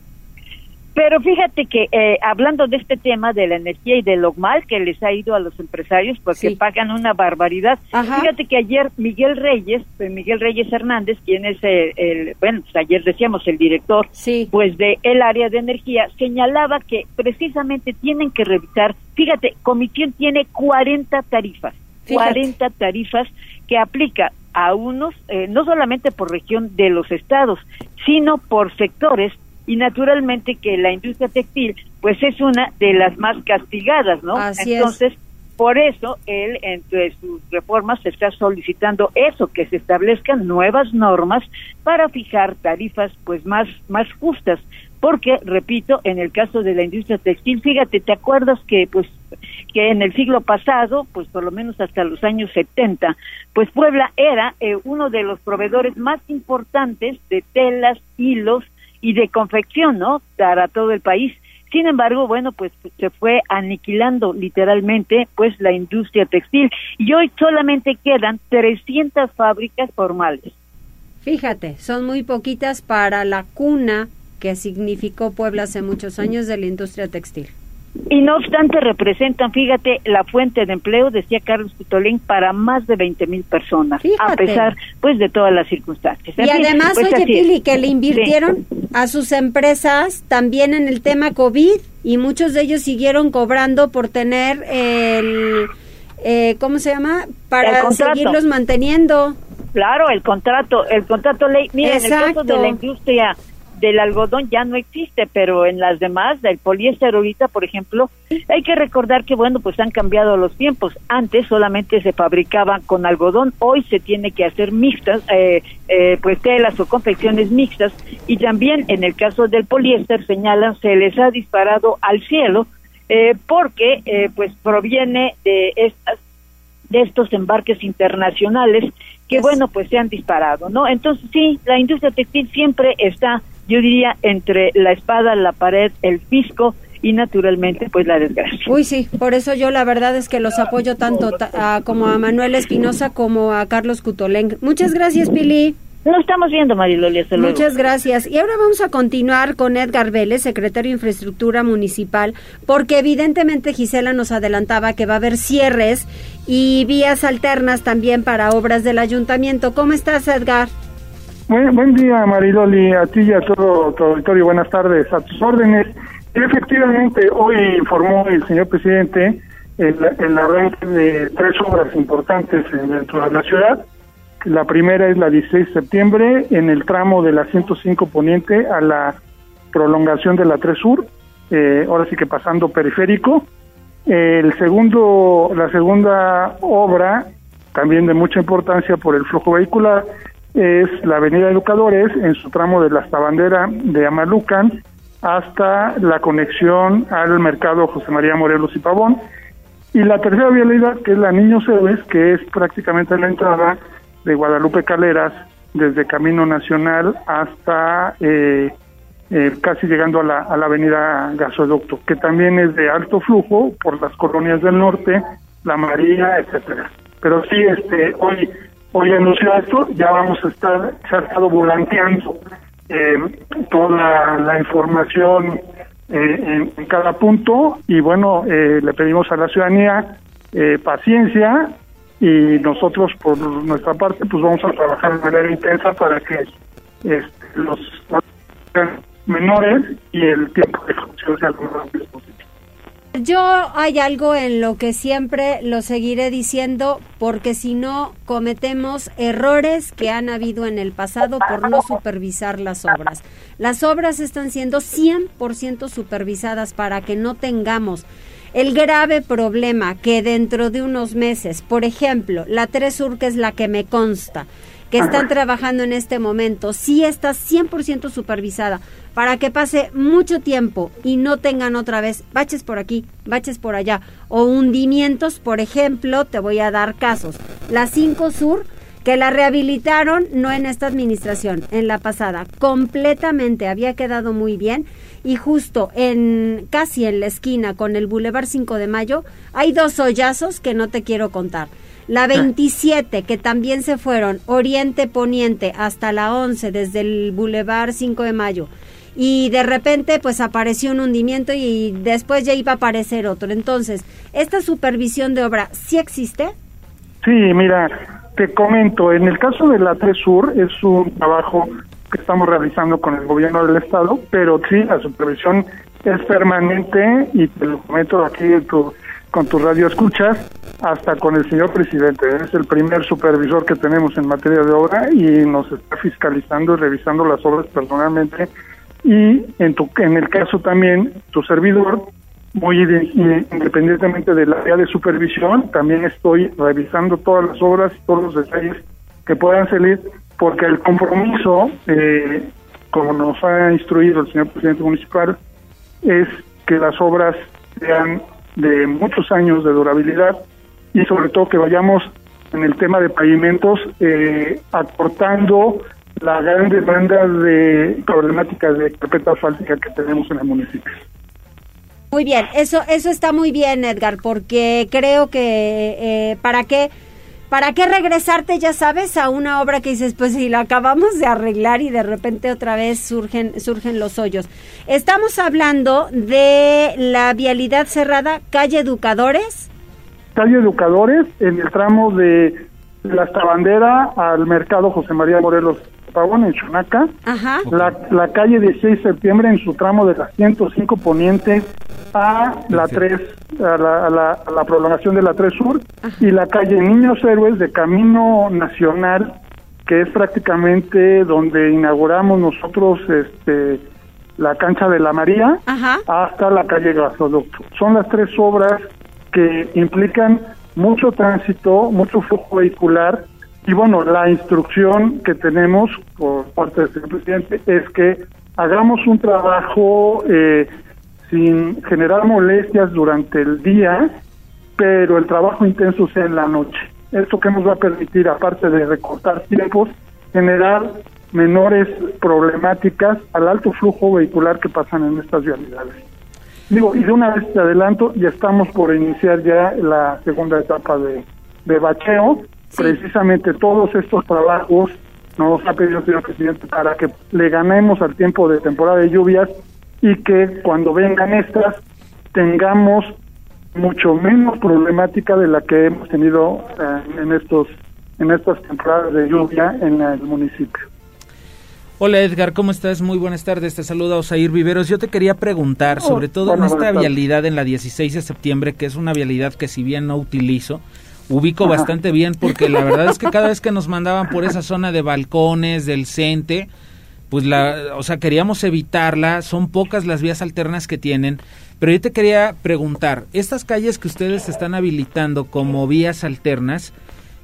[0.93, 4.63] Pero fíjate que eh, hablando de este tema de la energía y de lo mal
[4.67, 9.35] que les ha ido a los empresarios porque pagan una barbaridad, fíjate que ayer Miguel
[9.35, 14.07] Reyes, pues Miguel Reyes Hernández, quien es el, bueno, pues ayer decíamos el director,
[14.51, 20.45] pues de el área de energía, señalaba que precisamente tienen que revisar, fíjate, Comisión tiene
[20.51, 21.73] 40 tarifas,
[22.07, 23.27] 40 tarifas
[23.67, 27.59] que aplica a unos, eh, no solamente por región de los estados,
[28.05, 29.33] sino por sectores
[29.65, 34.35] y naturalmente que la industria textil pues es una de las más castigadas, ¿no?
[34.59, 35.13] Entonces,
[35.55, 41.43] por eso él entre sus reformas está solicitando eso que se establezcan nuevas normas
[41.83, 44.59] para fijar tarifas pues más más justas,
[45.03, 49.05] porque repito, en el caso de la industria textil, fíjate, ¿te acuerdas que pues
[49.73, 53.17] que en el siglo pasado, pues por lo menos hasta los años 70,
[53.51, 58.63] pues Puebla era eh, uno de los proveedores más importantes de telas, hilos
[59.01, 60.21] y de confección, ¿no?
[60.37, 61.33] Para todo el país.
[61.69, 67.97] Sin embargo, bueno, pues se fue aniquilando literalmente pues la industria textil y hoy solamente
[68.01, 70.53] quedan 300 fábricas formales.
[71.23, 74.07] Fíjate, son muy poquitas para la cuna
[74.43, 77.47] que significó Puebla hace muchos años de la industria textil.
[78.09, 82.97] Y no obstante representan, fíjate, la fuente de empleo, decía Carlos Putolín, para más de
[82.97, 86.35] 20 mil personas, a pesar pues de todas las circunstancias.
[86.37, 91.33] Y además, pues, oye Pili, que le invirtieron a sus empresas también en el tema
[91.33, 95.67] COVID y muchos de ellos siguieron cobrando por tener el,
[96.25, 97.27] eh, ¿cómo se llama?
[97.47, 99.37] Para seguirlos manteniendo.
[99.71, 101.69] Claro, el contrato, el contrato ley.
[101.71, 103.37] Mira, en el caso de la industria
[103.83, 108.09] del algodón ya no existe, pero en las demás, del poliéster ahorita, por ejemplo,
[108.47, 110.97] hay que recordar que, bueno, pues han cambiado los tiempos.
[111.09, 116.39] Antes solamente se fabricaban con algodón, hoy se tiene que hacer mixtas, eh, eh, pues
[116.41, 117.91] telas o confecciones mixtas,
[118.25, 122.67] y también en el caso del poliéster, señalan, se les ha disparado al cielo,
[123.09, 126.19] eh, porque, pues, proviene de estas
[126.89, 128.93] de estos embarques internacionales
[129.27, 133.81] que bueno pues se han disparado no entonces sí la industria textil siempre está yo
[133.81, 138.59] diría entre la espada, la pared, el fisco y naturalmente pues la desgracia.
[138.67, 141.31] Uy, sí, por eso yo la verdad es que los apoyo tanto
[141.83, 144.57] como a Manuel Espinosa como a Carlos Cutoleng.
[144.61, 145.75] Muchas gracias, Pili.
[146.05, 147.25] Lo estamos viendo, Mariloli.
[147.37, 148.27] Muchas gracias.
[148.27, 152.33] Y ahora vamos a continuar con Edgar Vélez, secretario de Infraestructura Municipal,
[152.65, 156.05] porque evidentemente Gisela nos adelantaba que va a haber cierres
[156.45, 159.73] y vías alternas también para obras del ayuntamiento.
[159.73, 160.67] ¿Cómo estás, Edgar?
[161.53, 164.45] Buen, día, Mariloli, a ti y a todo tu auditorio.
[164.45, 165.85] Buenas tardes, a tus órdenes.
[166.33, 169.39] Efectivamente, hoy informó el señor presidente
[169.77, 173.85] el, el arranque de tres obras importantes dentro de la ciudad.
[174.45, 178.81] La primera es la 16 de septiembre en el tramo de la 105 Poniente a
[178.81, 179.13] la
[179.71, 181.05] prolongación de la 3 Sur,
[181.51, 183.45] eh, ahora sí que pasando periférico.
[184.07, 187.27] El segundo, la segunda obra,
[187.73, 190.03] también de mucha importancia por el flujo vehicular,
[190.53, 194.83] es la Avenida Educadores en su tramo de la Estabandera de Amalucan
[195.21, 199.17] hasta la conexión al mercado José María Morelos y Pavón.
[199.93, 203.77] Y la tercera vialidad, que es la Niños Héroes, que es prácticamente la entrada
[204.25, 205.33] de Guadalupe Caleras
[205.73, 208.71] desde Camino Nacional hasta eh,
[209.31, 213.73] eh, casi llegando a la, a la avenida Gasoducto, que también es de alto flujo
[213.81, 215.23] por las colonias del norte,
[215.63, 216.91] La María, etcétera.
[217.21, 218.49] Pero sí, este, hoy
[218.93, 222.39] hoy anunció esto, ya vamos a estar, se ha estado volanteando
[222.89, 223.15] eh,
[223.69, 225.59] toda la información
[226.09, 230.17] eh, en, cada punto y bueno, eh, le pedimos a la ciudadanía
[230.83, 231.69] paciencia
[232.19, 236.45] y nosotros por nuestra parte pues vamos a trabajar de manera intensa para que
[237.03, 237.25] este,
[237.55, 237.79] los
[239.25, 242.05] menores y el tiempo de función sea más rápido.
[243.21, 243.39] Yo
[243.75, 250.09] hay algo en lo que siempre lo seguiré diciendo porque si no cometemos errores que
[250.09, 253.21] han habido en el pasado por no supervisar las obras.
[253.59, 258.03] Las obras están siendo 100% supervisadas para que no tengamos
[258.55, 263.35] el grave problema que dentro de unos meses, por ejemplo, la 3 Sur, que es
[263.35, 264.47] la que me consta,
[264.93, 268.79] que están trabajando en este momento, sí está 100% supervisada
[269.15, 273.73] para que pase mucho tiempo y no tengan otra vez baches por aquí, baches por
[273.73, 277.37] allá o hundimientos, por ejemplo, te voy a dar casos.
[277.71, 278.67] La 5 Sur
[279.03, 284.85] que la rehabilitaron no en esta administración, en la pasada, completamente había quedado muy bien
[285.23, 289.99] y justo en casi en la esquina con el Boulevard 5 de Mayo hay dos
[289.99, 291.67] hoyazos que no te quiero contar.
[292.07, 298.23] La 27, que también se fueron oriente poniente hasta la 11 desde el Boulevard 5
[298.23, 298.67] de Mayo
[299.15, 303.51] y de repente pues apareció un hundimiento y después ya iba a aparecer otro.
[303.51, 306.49] Entonces, ¿esta supervisión de obra sí existe?
[307.23, 307.89] Sí, mira,
[308.35, 311.69] te comento, en el caso de la 3 Sur es un trabajo
[312.11, 315.65] que estamos realizando con el gobierno del estado, pero sí, la supervisión
[316.03, 318.43] es permanente y te lo comento aquí
[319.33, 320.37] con tu radio escuchas,
[320.83, 322.23] hasta con el señor presidente.
[322.35, 326.77] Es el primer supervisor que tenemos en materia de obra y nos está fiscalizando y
[326.77, 328.47] revisando las obras personalmente.
[329.03, 332.03] Y en, tu, en el caso también, tu servidor,
[332.53, 338.35] muy independientemente del área de supervisión, también estoy revisando todas las obras y todos los
[338.35, 338.77] detalles
[339.25, 339.99] que puedan salir,
[340.37, 342.47] porque el compromiso, eh,
[342.91, 345.35] como nos ha instruido el señor presidente municipal,
[346.03, 346.27] es
[346.67, 347.35] que las obras
[347.79, 348.21] sean
[348.55, 350.37] de muchos años de durabilidad
[350.93, 352.03] y sobre todo que vayamos
[352.53, 355.79] en el tema de pavimentos eh, acortando
[356.21, 360.93] la gran demanda de problemáticas de carpeta asfáltica que tenemos en el municipio.
[362.11, 365.97] Muy bien, eso eso está muy bien, Edgar, porque creo que
[366.31, 366.91] eh, para qué
[367.53, 371.27] para qué regresarte, ya sabes, a una obra que dices, pues si la acabamos de
[371.27, 374.49] arreglar y de repente otra vez surgen surgen los hoyos.
[374.87, 379.69] Estamos hablando de la vialidad cerrada, calle Educadores
[380.33, 382.69] calle Educadores, en el tramo de
[383.03, 385.77] la Estabandera al mercado José María Morelos
[386.11, 387.07] Pavón, en Chunaca.
[387.69, 391.61] La, la calle 16 de septiembre en su tramo de la 105 Poniente
[392.13, 393.19] a la 3,
[393.59, 395.81] a la, la, prolongación de la 3 Sur.
[396.19, 399.33] Y la calle Niños Héroes de Camino Nacional,
[399.87, 403.79] que es prácticamente donde inauguramos nosotros este
[404.37, 405.59] la cancha de la María
[406.07, 407.59] hasta la calle Gasoducto.
[407.77, 408.81] Son las tres obras
[409.31, 410.41] que implican
[410.75, 413.25] mucho tránsito, mucho flujo vehicular
[413.65, 418.25] y bueno, la instrucción que tenemos por parte del señor presidente es que
[418.57, 420.67] hagamos un trabajo eh,
[421.33, 424.07] sin generar molestias durante el día,
[424.77, 426.77] pero el trabajo intenso sea en la noche.
[427.11, 429.89] Esto que nos va a permitir, aparte de recortar tiempos,
[430.31, 430.91] generar
[431.31, 431.87] menores
[432.21, 435.95] problemáticas al alto flujo vehicular que pasan en estas vialidades.
[436.69, 440.99] Digo, y de una vez te adelanto, ya estamos por iniciar ya la segunda etapa
[440.99, 441.23] de,
[441.65, 442.43] de bacheo.
[442.77, 444.91] Precisamente todos estos trabajos
[445.39, 449.09] nos ha pedido el señor presidente para que le ganemos al tiempo de temporada de
[449.09, 449.49] lluvias
[450.03, 451.77] y que cuando vengan estas
[452.33, 453.05] tengamos
[453.73, 457.69] mucho menos problemática de la que hemos tenido eh, en estos
[458.19, 460.83] en estas temporadas de lluvia en el municipio.
[461.99, 463.01] Hola Edgar, ¿cómo estás?
[463.01, 464.89] Muy buenas tardes, te saluda Osair Viveros.
[464.89, 468.73] Yo te quería preguntar, oh, sobre todo en esta vialidad en la 16 de septiembre,
[468.73, 470.81] que es una vialidad que si bien no utilizo,
[471.29, 474.61] ubico bastante bien porque la verdad es que cada vez que nos mandaban por esa
[474.63, 476.67] zona de balcones, del CENTE,
[477.33, 481.39] pues la, o sea, queríamos evitarla, son pocas las vías alternas que tienen,
[481.79, 486.93] pero yo te quería preguntar, estas calles que ustedes están habilitando como vías alternas,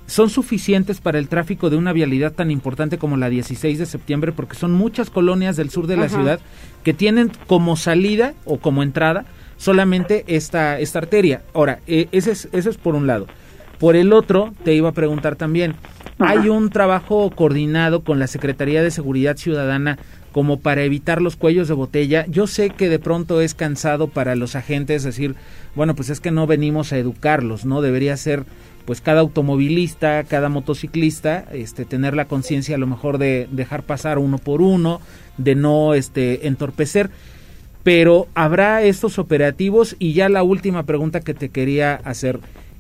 [0.06, 4.32] son suficientes para el tráfico de una vialidad tan importante como la 16 de septiembre,
[4.32, 6.40] porque son muchas colonias del sur de la ciudad
[6.84, 9.26] que tienen como salida o como entrada
[9.58, 11.42] solamente esta, esta arteria.
[11.56, 13.26] Ahora, eh, ese, es, ese es por un lado.
[13.80, 15.74] Por el otro, te iba a preguntar también,
[16.20, 19.98] ¿hay un trabajo coordinado con la Secretaría de Seguridad Ciudadana
[20.32, 22.26] como para evitar los cuellos de botella?
[22.28, 25.36] Yo sé que de pronto es cansado para los agentes decir,
[25.76, 27.82] bueno, pues es que no venimos a educarlos, ¿no?
[27.82, 28.46] Debería ser
[28.86, 34.18] pues cada automovilista, cada motociclista, este, tener la conciencia a lo mejor de dejar pasar
[34.18, 35.00] uno por uno,
[35.38, 37.12] de no este, entorpecer.
[37.84, 42.40] Pero habrá estos operativos y ya la última pregunta que te quería hacer.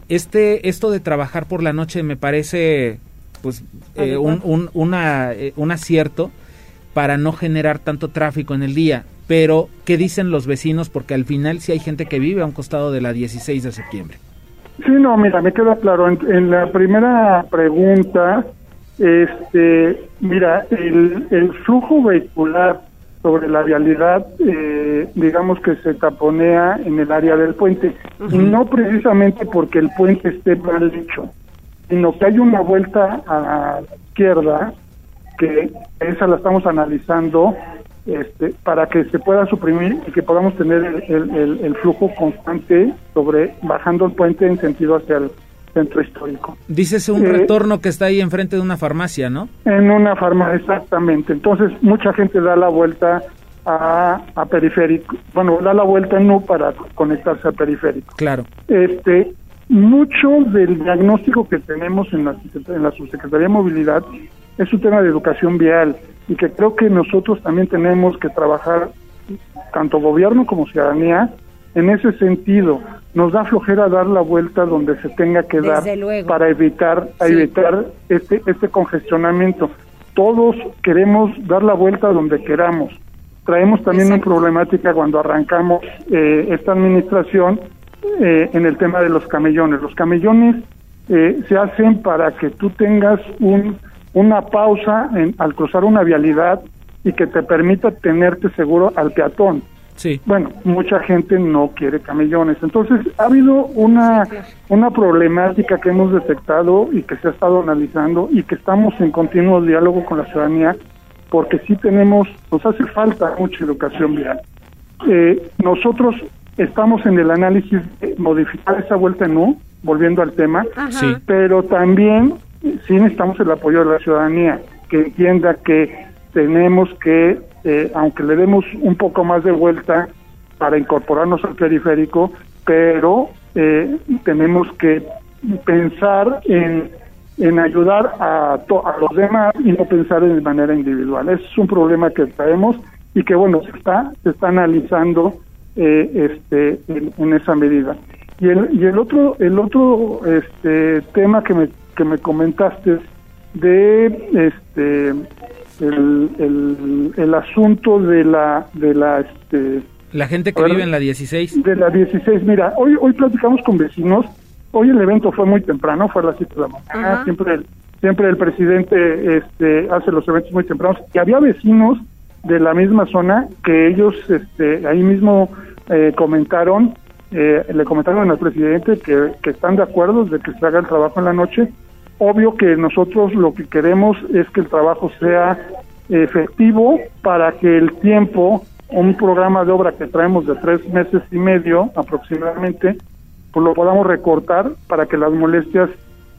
[0.09, 2.99] Este, esto de trabajar por la noche me parece
[3.41, 3.63] pues
[3.95, 6.31] eh, un, un, una, eh, un acierto
[6.93, 9.03] para no generar tanto tráfico en el día.
[9.27, 10.89] Pero, ¿qué dicen los vecinos?
[10.89, 13.71] Porque al final sí hay gente que vive a un costado de la 16 de
[13.71, 14.17] septiembre.
[14.85, 16.07] Sí, no, mira, me queda claro.
[16.07, 18.45] En, la primera pregunta,
[18.97, 22.81] este, mira, el, el flujo vehicular
[23.21, 27.93] sobre la vialidad, eh, digamos que se taponea en el área del puente,
[28.31, 31.29] y no precisamente porque el puente esté mal hecho,
[31.89, 34.73] sino que hay una vuelta a la izquierda,
[35.37, 37.55] que esa la estamos analizando,
[38.05, 44.05] este, para que se pueda suprimir y que podamos tener el, flujo constante sobre bajando
[44.05, 45.31] el puente en sentido hacia el
[45.73, 46.57] centro histórico.
[46.67, 49.47] Dices un eh, retorno que está ahí enfrente de una farmacia, ¿no?
[49.65, 51.33] En una farmacia, exactamente.
[51.33, 53.21] Entonces mucha gente da la vuelta
[53.65, 58.15] a, a periférico, bueno, da la vuelta no para conectarse a periférico.
[58.15, 58.45] Claro.
[58.67, 59.33] Este,
[59.69, 62.35] mucho del diagnóstico que tenemos en la,
[62.67, 64.03] en la Subsecretaría de Movilidad
[64.57, 65.95] es un tema de educación vial
[66.27, 68.89] y que creo que nosotros también tenemos que trabajar,
[69.73, 71.29] tanto gobierno como ciudadanía,
[71.75, 72.81] en ese sentido.
[73.13, 75.83] Nos da flojera dar la vuelta donde se tenga que dar
[76.27, 79.69] para evitar, evitar este, este congestionamiento.
[80.13, 82.91] Todos queremos dar la vuelta donde queramos.
[83.45, 87.59] Traemos también una problemática cuando arrancamos eh, esta administración
[88.19, 89.81] eh, en el tema de los camellones.
[89.81, 90.55] Los camellones
[91.09, 93.77] eh, se hacen para que tú tengas un,
[94.13, 96.61] una pausa en, al cruzar una vialidad
[97.03, 99.63] y que te permita tenerte seguro al peatón.
[99.95, 100.21] Sí.
[100.25, 102.57] Bueno, mucha gente no quiere camellones.
[102.63, 104.25] Entonces, ha habido una,
[104.69, 109.11] una problemática que hemos detectado y que se ha estado analizando y que estamos en
[109.11, 110.75] continuo diálogo con la ciudadanía
[111.29, 114.39] porque sí tenemos, nos hace falta mucha educación vial.
[115.07, 116.15] Eh, nosotros
[116.59, 120.65] estamos en el análisis de modificar esa vuelta no, volviendo al tema,
[121.25, 122.33] pero también
[122.85, 128.35] sí necesitamos el apoyo de la ciudadanía, que entienda que tenemos que, eh, aunque le
[128.35, 130.09] demos un poco más de vuelta
[130.57, 132.31] para incorporarnos al periférico,
[132.65, 135.01] pero eh, tenemos que
[135.65, 136.91] pensar en,
[137.37, 141.29] en ayudar a, a los demás y no pensar de manera individual.
[141.29, 142.75] es un problema que traemos
[143.15, 145.39] y que, bueno, se está, se está analizando
[145.75, 147.95] eh, este, en, esa medida.
[148.39, 152.99] Y el, y el otro, el otro este, tema que me, que me comentaste
[153.53, 155.09] de este
[155.79, 161.63] el, el, asunto de la de la este la gente que vive en la 16
[161.63, 164.25] de la 16 mira hoy hoy platicamos con vecinos.
[164.71, 167.23] Hoy el evento fue muy temprano fue a las 7 de la mañana.
[167.23, 167.65] Siempre el,
[168.01, 171.01] siempre el presidente este hace los eventos muy tempranos.
[171.11, 171.97] Y había vecinos
[172.43, 175.49] de la misma zona que ellos este ahí mismo
[175.89, 176.93] eh, comentaron
[177.31, 180.87] eh, le comentaron al presidente que, que están de acuerdo de que se haga el
[180.87, 181.67] trabajo en la noche.
[182.17, 185.57] Obvio que nosotros lo que queremos es que el trabajo sea
[186.09, 191.37] efectivo para que el tiempo, un programa de obra que traemos de tres meses y
[191.37, 192.97] medio aproximadamente,
[193.51, 195.89] pues lo podamos recortar para que las molestias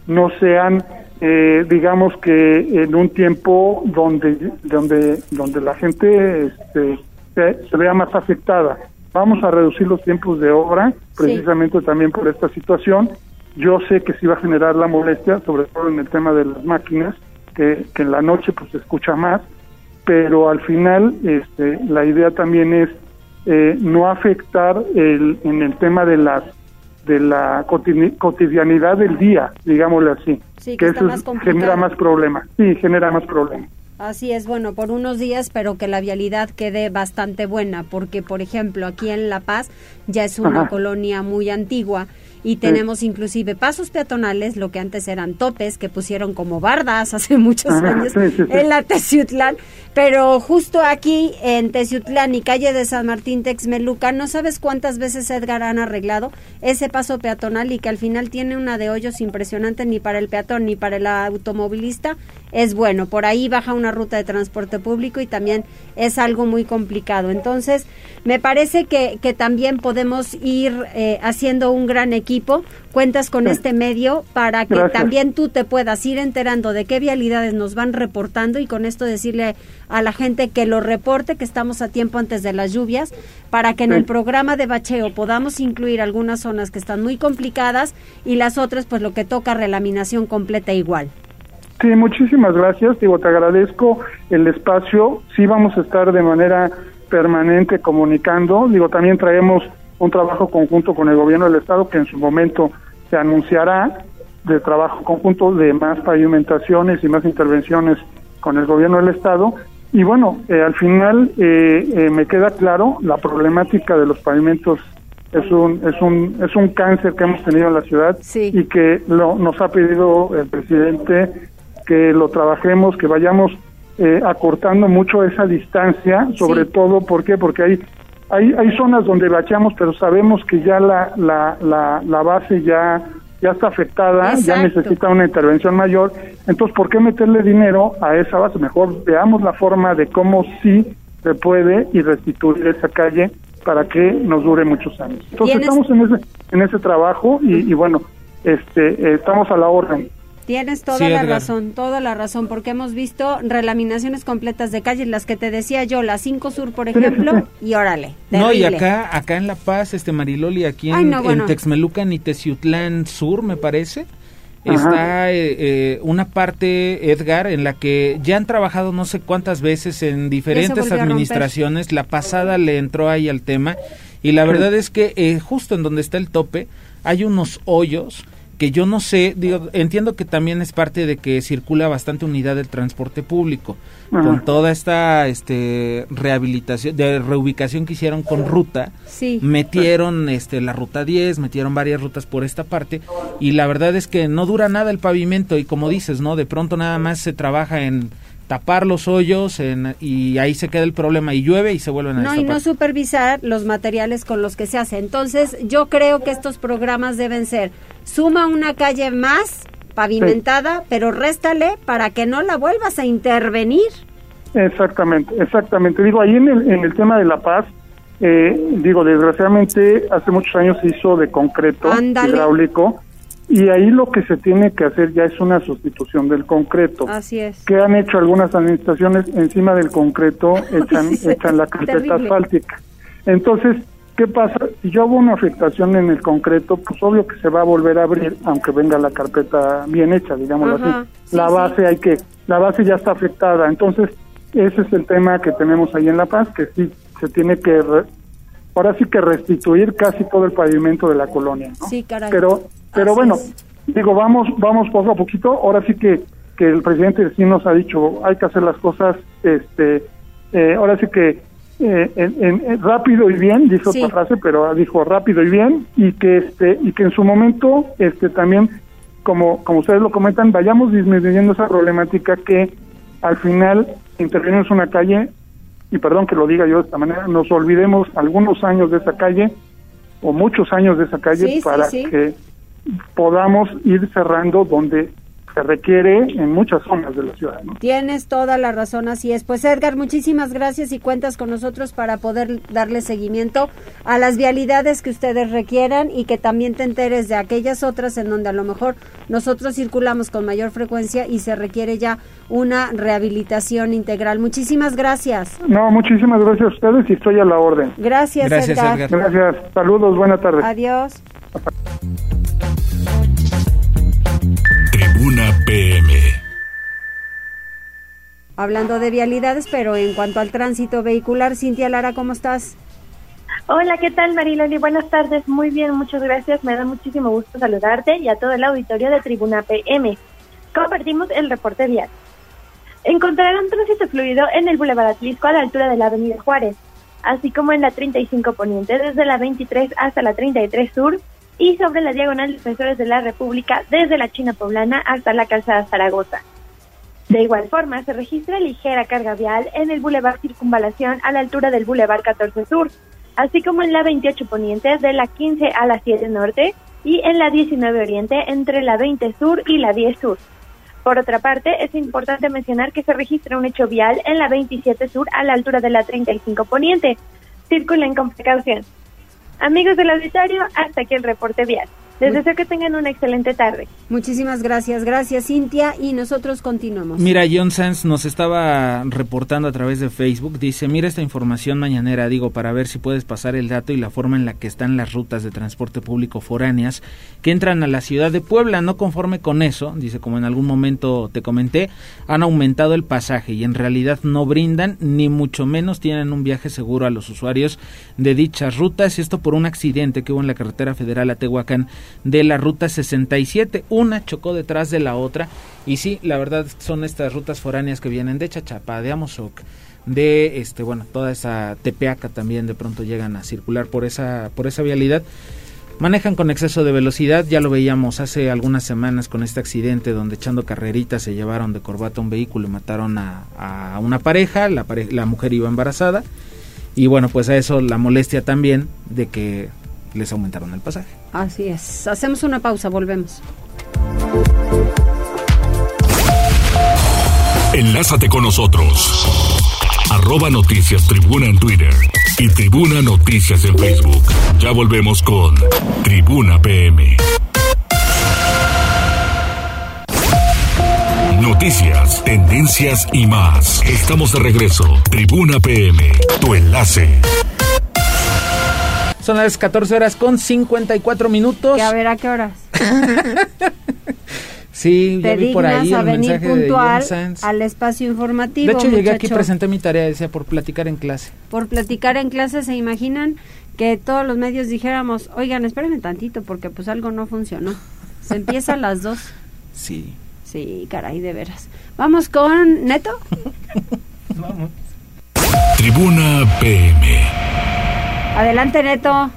[0.07, 0.83] no sean,
[1.21, 6.99] eh, digamos que en un tiempo donde donde donde la gente este,
[7.35, 8.79] se, vea más afectada.
[9.13, 13.11] Vamos a reducir los tiempos de obra, precisamente también por esta situación,
[13.57, 16.45] yo sé que sí va a generar la molestia, sobre todo en el tema de
[16.45, 17.15] las máquinas,
[17.55, 19.41] que, en la noche pues se escucha más,
[20.05, 22.89] pero al final este, la idea también es
[23.47, 26.45] eh, no afectar el, en el tema de las
[27.07, 33.25] de la cotidianidad del día, digámosle así, que, eso genera más problemas, sí, genera más
[33.25, 33.71] problemas.
[33.99, 38.41] Así es, bueno, por unos días, pero que la vialidad quede bastante buena, porque, por
[38.41, 39.71] ejemplo, aquí en La Paz
[40.07, 42.07] ya es una colonia muy antigua
[42.43, 47.39] y tenemos inclusive pasos peatonales, lo que antes eran topes, que pusieron como bardas hace
[47.39, 49.57] muchos años en la Teciutlán,
[49.95, 55.31] pero justo aquí en Teciutlán y calle de San Martín Texmeluca, no sabes cuántas veces
[55.31, 56.33] Edgar han arreglado
[56.63, 60.29] ese paso peatonal y que al final tiene una de hoyos impresionante ni para el
[60.29, 62.17] peatón ni para el automovilista,
[62.53, 65.65] es bueno, por ahí baja una ruta de transporte público y también
[65.97, 67.31] es algo muy complicado.
[67.31, 67.87] Entonces,
[68.25, 72.65] me parece que, que también podemos ir eh, haciendo un gran equipo.
[72.93, 77.55] Cuentas con este medio para que también tú te puedas ir enterando de qué vialidades
[77.55, 79.55] nos van reportando y con esto decirle
[79.89, 83.15] a la gente que lo reporte, que estamos a tiempo antes de las lluvias,
[83.49, 87.95] para que en el programa de bacheo podamos incluir algunas zonas que están muy complicadas
[88.25, 91.11] y las otras, pues lo que toca relaminación completa igual.
[91.81, 93.01] Sí, muchísimas gracias.
[93.01, 95.23] Digo, te agradezco el espacio.
[95.35, 96.71] Sí, vamos a estar de manera
[97.11, 98.69] permanente comunicando.
[98.69, 99.63] Digo, también traemos
[99.99, 102.71] un trabajo conjunto con el gobierno del Estado que en su momento
[103.11, 104.05] se anunciará
[104.45, 107.99] de trabajo conjunto de más pavimentaciones y más intervenciones
[108.41, 109.55] con el gobierno del Estado.
[109.93, 114.81] Y bueno, eh, al final eh, eh, me queda claro la problemática de los pavimentos
[115.33, 119.01] es un es un es un cáncer que hemos tenido en la ciudad y que
[119.07, 121.31] lo, nos ha pedido el presidente
[121.87, 123.53] que lo trabajemos, que vayamos
[124.01, 127.37] eh, acortando mucho esa distancia, sobre todo, ¿por qué?
[127.37, 127.81] Porque hay,
[128.31, 133.03] hay, hay zonas donde bacheamos, pero sabemos que ya la, la, la, base ya,
[133.43, 136.13] ya está afectada, ya necesita una intervención mayor,
[136.47, 138.59] entonces, ¿por qué meterle dinero a esa base?
[138.59, 143.31] Mejor veamos la forma de cómo sí se puede y restituir esa calle
[143.67, 145.21] para que nos dure muchos años.
[145.31, 148.01] Entonces, estamos en ese, en ese trabajo y, y bueno,
[148.45, 150.09] este, eh, estamos a la orden.
[150.51, 155.25] Tienes toda la razón, toda la razón, porque hemos visto relaminaciones completas de calles, las
[155.25, 158.17] que te decía yo, la 5 Sur, por ejemplo, y órale.
[158.33, 163.45] No, y acá, acá en La Paz, este Mariloli, aquí en, Texmelucan y Teciutlán Sur,
[163.45, 164.07] me parece,
[164.65, 169.61] está eh, eh, una parte, Edgar, en la que ya han trabajado no sé cuántas
[169.61, 171.93] veces en diferentes administraciones.
[171.93, 173.77] La pasada le entró ahí al tema
[174.21, 176.67] y la verdad es que eh, justo en donde está el tope
[177.05, 178.25] hay unos hoyos
[178.61, 182.57] que yo no sé, digo, entiendo que también es parte de que circula bastante unidad
[182.57, 183.79] del transporte público,
[184.11, 188.93] con toda esta este rehabilitación, de reubicación que hicieron con ruta,
[189.41, 193.01] metieron este la ruta 10, metieron varias rutas por esta parte,
[193.41, 196.37] y la verdad es que no dura nada el pavimento, y como dices, ¿no?
[196.37, 198.11] De pronto nada más se trabaja en
[198.47, 199.63] tapar los hoyos
[200.01, 202.59] y ahí se queda el problema y llueve y se vuelven a No, y no
[202.59, 204.99] supervisar los materiales con los que se hace.
[204.99, 207.71] Entonces, yo creo que estos programas deben ser,
[208.05, 213.91] suma una calle más pavimentada, pero réstale para que no la vuelvas a intervenir.
[214.55, 216.03] Exactamente, exactamente.
[216.03, 217.67] Digo, ahí en el, en el tema de La Paz,
[218.21, 223.01] eh, digo, desgraciadamente hace muchos años se hizo de concreto hidráulico
[223.49, 227.09] y ahí lo que se tiene que hacer ya es una sustitución del concreto.
[227.09, 227.65] Así es.
[227.65, 232.81] Que han hecho algunas administraciones encima del concreto, echan, echan la carpeta asfáltica.
[233.27, 233.77] Entonces,
[234.17, 234.59] ¿qué pasa?
[234.83, 237.99] Si yo hago una afectación en el concreto, pues obvio que se va a volver
[237.99, 241.09] a abrir, aunque venga la carpeta bien hecha, digámoslo así.
[241.33, 243.69] la base hay que, la base ya está afectada.
[243.69, 244.11] Entonces,
[244.53, 246.91] ese es el tema que tenemos ahí en La Paz, que sí
[247.21, 247.81] se tiene que
[248.75, 251.87] ahora sí que restituir casi todo el pavimento de la colonia, ¿no?
[251.87, 252.31] Sí, caray.
[252.31, 253.37] Pero pero bueno,
[253.87, 255.53] digo, vamos vamos poco a poquito.
[255.53, 256.21] Ahora sí que,
[256.57, 260.05] que el presidente sí nos ha dicho, hay que hacer las cosas, este,
[260.53, 261.43] eh, ahora sí que
[261.81, 266.39] eh, en, rápido y bien, dijo otra frase, pero dijo rápido y bien, y que
[266.39, 268.69] este y que en su momento este también,
[269.23, 272.73] como como ustedes lo comentan, vayamos disminuyendo esa problemática que
[273.23, 273.87] al final
[274.19, 275.31] intervenimos una calle
[275.91, 279.17] y perdón que lo diga yo de esta manera, nos olvidemos algunos años de esa
[279.17, 279.51] calle
[280.23, 282.35] o muchos años de esa calle para que
[283.15, 285.11] podamos ir cerrando donde
[285.55, 287.61] se requiere en muchas zonas de la ciudad.
[287.79, 289.45] Tienes toda la razón, así es.
[289.45, 293.69] Pues Edgar, muchísimas gracias y cuentas con nosotros para poder darle seguimiento
[294.05, 298.31] a las vialidades que ustedes requieran y que también te enteres de aquellas otras en
[298.31, 298.95] donde a lo mejor
[299.29, 304.39] nosotros circulamos con mayor frecuencia y se requiere ya una rehabilitación integral.
[304.39, 305.59] Muchísimas gracias.
[305.67, 307.93] No, muchísimas gracias a ustedes y estoy a la orden.
[307.97, 308.99] Gracias, Edgar.
[309.09, 309.57] Gracias.
[309.75, 310.65] Saludos, buenas tardes.
[310.65, 311.23] Adiós.
[315.67, 316.13] PM.
[318.57, 322.77] Hablando de vialidades, pero en cuanto al tránsito vehicular, Cintia Lara, ¿cómo estás?
[323.67, 324.79] Hola, ¿qué tal Mariloli?
[324.79, 326.65] Buenas tardes, muy bien, muchas gracias.
[326.65, 330.19] Me da muchísimo gusto saludarte y a todo el auditorio de Tribuna PM.
[330.75, 332.09] Compartimos el reporte vial.
[333.05, 336.77] Encontrarán tránsito fluido en el Boulevard Atlisco a la altura de la Avenida Juárez,
[337.23, 341.21] así como en la 35 Poniente desde la 23 hasta la 33 Sur
[341.61, 345.85] y sobre la diagonal Defensores de la República desde la China Poblana hasta la calzada
[345.85, 346.43] Zaragoza.
[347.29, 351.71] De igual forma, se registra ligera carga vial en el Boulevard Circunvalación a la altura
[351.71, 352.91] del Boulevard 14 Sur,
[353.37, 357.39] así como en la 28 Poniente de la 15 a la 7 Norte y en
[357.39, 360.39] la 19 Oriente entre la 20 Sur y la 10 Sur.
[361.05, 365.09] Por otra parte, es importante mencionar que se registra un hecho vial en la 27
[365.09, 367.19] Sur a la altura de la 35 Poniente.
[367.69, 368.83] Circulen con precaución.
[369.61, 371.87] Amigos del auditorio, hasta aquí el reporte vial.
[372.21, 373.89] Les deseo que tengan una excelente tarde.
[374.11, 377.19] Muchísimas gracias, gracias Cintia y nosotros continuamos.
[377.19, 382.29] Mira, John Sanz nos estaba reportando a través de Facebook, dice, mira esta información mañanera,
[382.29, 384.99] digo, para ver si puedes pasar el dato y la forma en la que están
[384.99, 387.03] las rutas de transporte público foráneas
[387.41, 388.83] que entran a la ciudad de Puebla.
[388.83, 391.89] No conforme con eso, dice, como en algún momento te comenté,
[392.27, 396.69] han aumentado el pasaje y en realidad no brindan ni mucho menos tienen un viaje
[396.69, 397.79] seguro a los usuarios
[398.19, 401.37] de dichas rutas y esto por un accidente que hubo en la carretera federal a
[401.37, 401.89] Tehuacán
[402.25, 403.85] de la ruta 67.
[403.89, 405.49] Una chocó detrás de la otra
[405.87, 409.61] y sí, la verdad son estas rutas foráneas que vienen de Chachapa, de Amozoc,
[410.07, 414.67] de este bueno, toda esa Tepeaca también de pronto llegan a circular por esa por
[414.67, 415.23] esa vialidad.
[415.99, 420.37] Manejan con exceso de velocidad, ya lo veíamos hace algunas semanas con este accidente donde
[420.37, 425.27] echando carreritas se llevaron de corbata un vehículo y mataron a, una pareja, la, la
[425.27, 426.25] mujer iba embarazada
[426.95, 429.69] y bueno, pues a eso la molestia también de que
[430.15, 431.09] les aumentaron el pasaje.
[431.33, 432.07] Así es.
[432.07, 433.41] Hacemos una pausa, volvemos.
[437.73, 439.27] Enlázate con nosotros.
[440.11, 441.95] Arroba Noticias Tribuna en Twitter
[442.39, 444.23] y Tribuna Noticias en Facebook.
[444.59, 445.55] Ya volvemos con
[446.03, 447.17] Tribuna PM.
[451.41, 453.83] Noticias, tendencias y más.
[453.87, 454.85] Estamos de regreso.
[455.11, 457.21] Tribuna PM, tu enlace.
[459.23, 461.77] Son las 14 horas con 54 minutos.
[461.77, 462.53] Que a ver a qué horas.
[464.73, 468.73] Sí, te vi por ahí a el venir mensaje puntual de al espacio informativo.
[468.73, 471.33] De hecho, llegué aquí presenté mi tarea, decía, por platicar en clase.
[471.51, 473.37] Por platicar en clase, ¿se imaginan
[473.77, 477.75] que todos los medios dijéramos, oigan, espérenme tantito porque pues algo no funcionó?
[478.23, 479.19] Se empieza a las dos.
[479.75, 480.15] Sí.
[480.45, 481.69] Sí, caray, de veras.
[481.97, 483.11] Vamos con Neto.
[484.37, 484.71] Vamos.
[485.77, 487.21] Tribuna PM.
[488.37, 489.31] Adelante, Neto.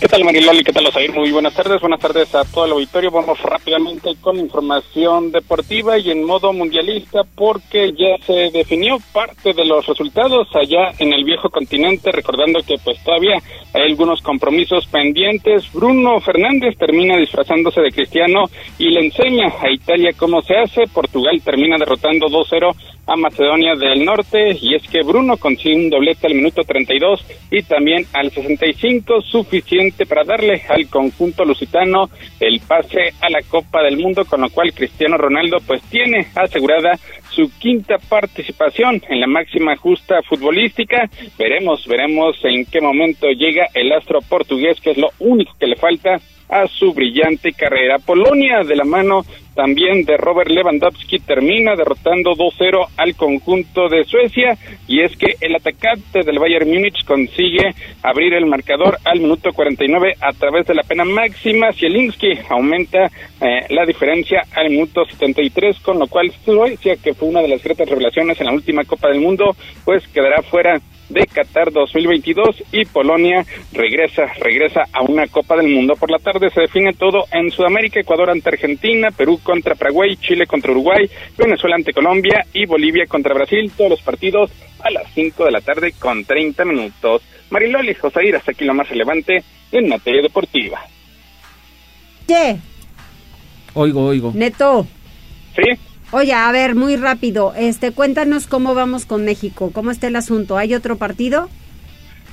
[0.00, 0.64] ¿Qué tal Mariloli?
[0.64, 1.12] ¿Qué tal Osair?
[1.12, 3.10] Muy buenas tardes, buenas tardes a todo el auditorio.
[3.12, 9.64] Vamos rápidamente con información deportiva y en modo mundialista porque ya se definió parte de
[9.64, 13.36] los resultados allá en el viejo continente, recordando que pues todavía
[13.72, 15.72] hay algunos compromisos pendientes.
[15.72, 18.46] Bruno Fernández termina disfrazándose de cristiano
[18.78, 20.82] y le enseña a Italia cómo se hace.
[20.92, 22.74] Portugal termina derrotando 2-0
[23.06, 24.56] a Macedonia del Norte.
[24.60, 30.06] Y es que Bruno consigue un doblete al minuto 32 y también al 65 suficiente
[30.06, 32.08] para darle al conjunto lusitano
[32.40, 36.98] el pase a la Copa del Mundo con lo cual Cristiano Ronaldo pues tiene asegurada
[37.30, 41.08] su quinta participación en la máxima justa futbolística.
[41.38, 45.76] Veremos veremos en qué momento llega el astro portugués que es lo único que le
[45.76, 46.20] falta
[46.52, 47.98] a su brillante carrera.
[47.98, 49.24] Polonia, de la mano
[49.54, 55.54] también de Robert Lewandowski, termina derrotando 2-0 al conjunto de Suecia y es que el
[55.54, 60.82] atacante del Bayern Múnich consigue abrir el marcador al minuto 49 a través de la
[60.82, 61.72] pena máxima.
[61.72, 63.06] Zielinski aumenta
[63.40, 67.62] eh, la diferencia al minuto 73, con lo cual Suecia, que fue una de las
[67.62, 70.80] grandes revelaciones en la última Copa del Mundo, pues quedará fuera
[71.12, 75.94] de Qatar 2022 y Polonia regresa, regresa a una Copa del Mundo.
[75.94, 80.46] Por la tarde se define todo en Sudamérica, Ecuador ante Argentina, Perú contra Paraguay, Chile
[80.46, 83.70] contra Uruguay, Venezuela ante Colombia y Bolivia contra Brasil.
[83.76, 84.50] Todos los partidos
[84.80, 87.22] a las 5 de la tarde con 30 minutos.
[87.50, 90.80] Mariloli Josair, hasta aquí lo más relevante en materia deportiva.
[92.26, 92.56] ¿Qué?
[93.74, 94.32] Oigo, oigo.
[94.34, 94.86] Neto.
[95.54, 95.91] ¿Sí?
[96.12, 100.58] Oye, a ver, muy rápido, este, cuéntanos cómo vamos con México, cómo está el asunto.
[100.58, 101.48] ¿Hay otro partido?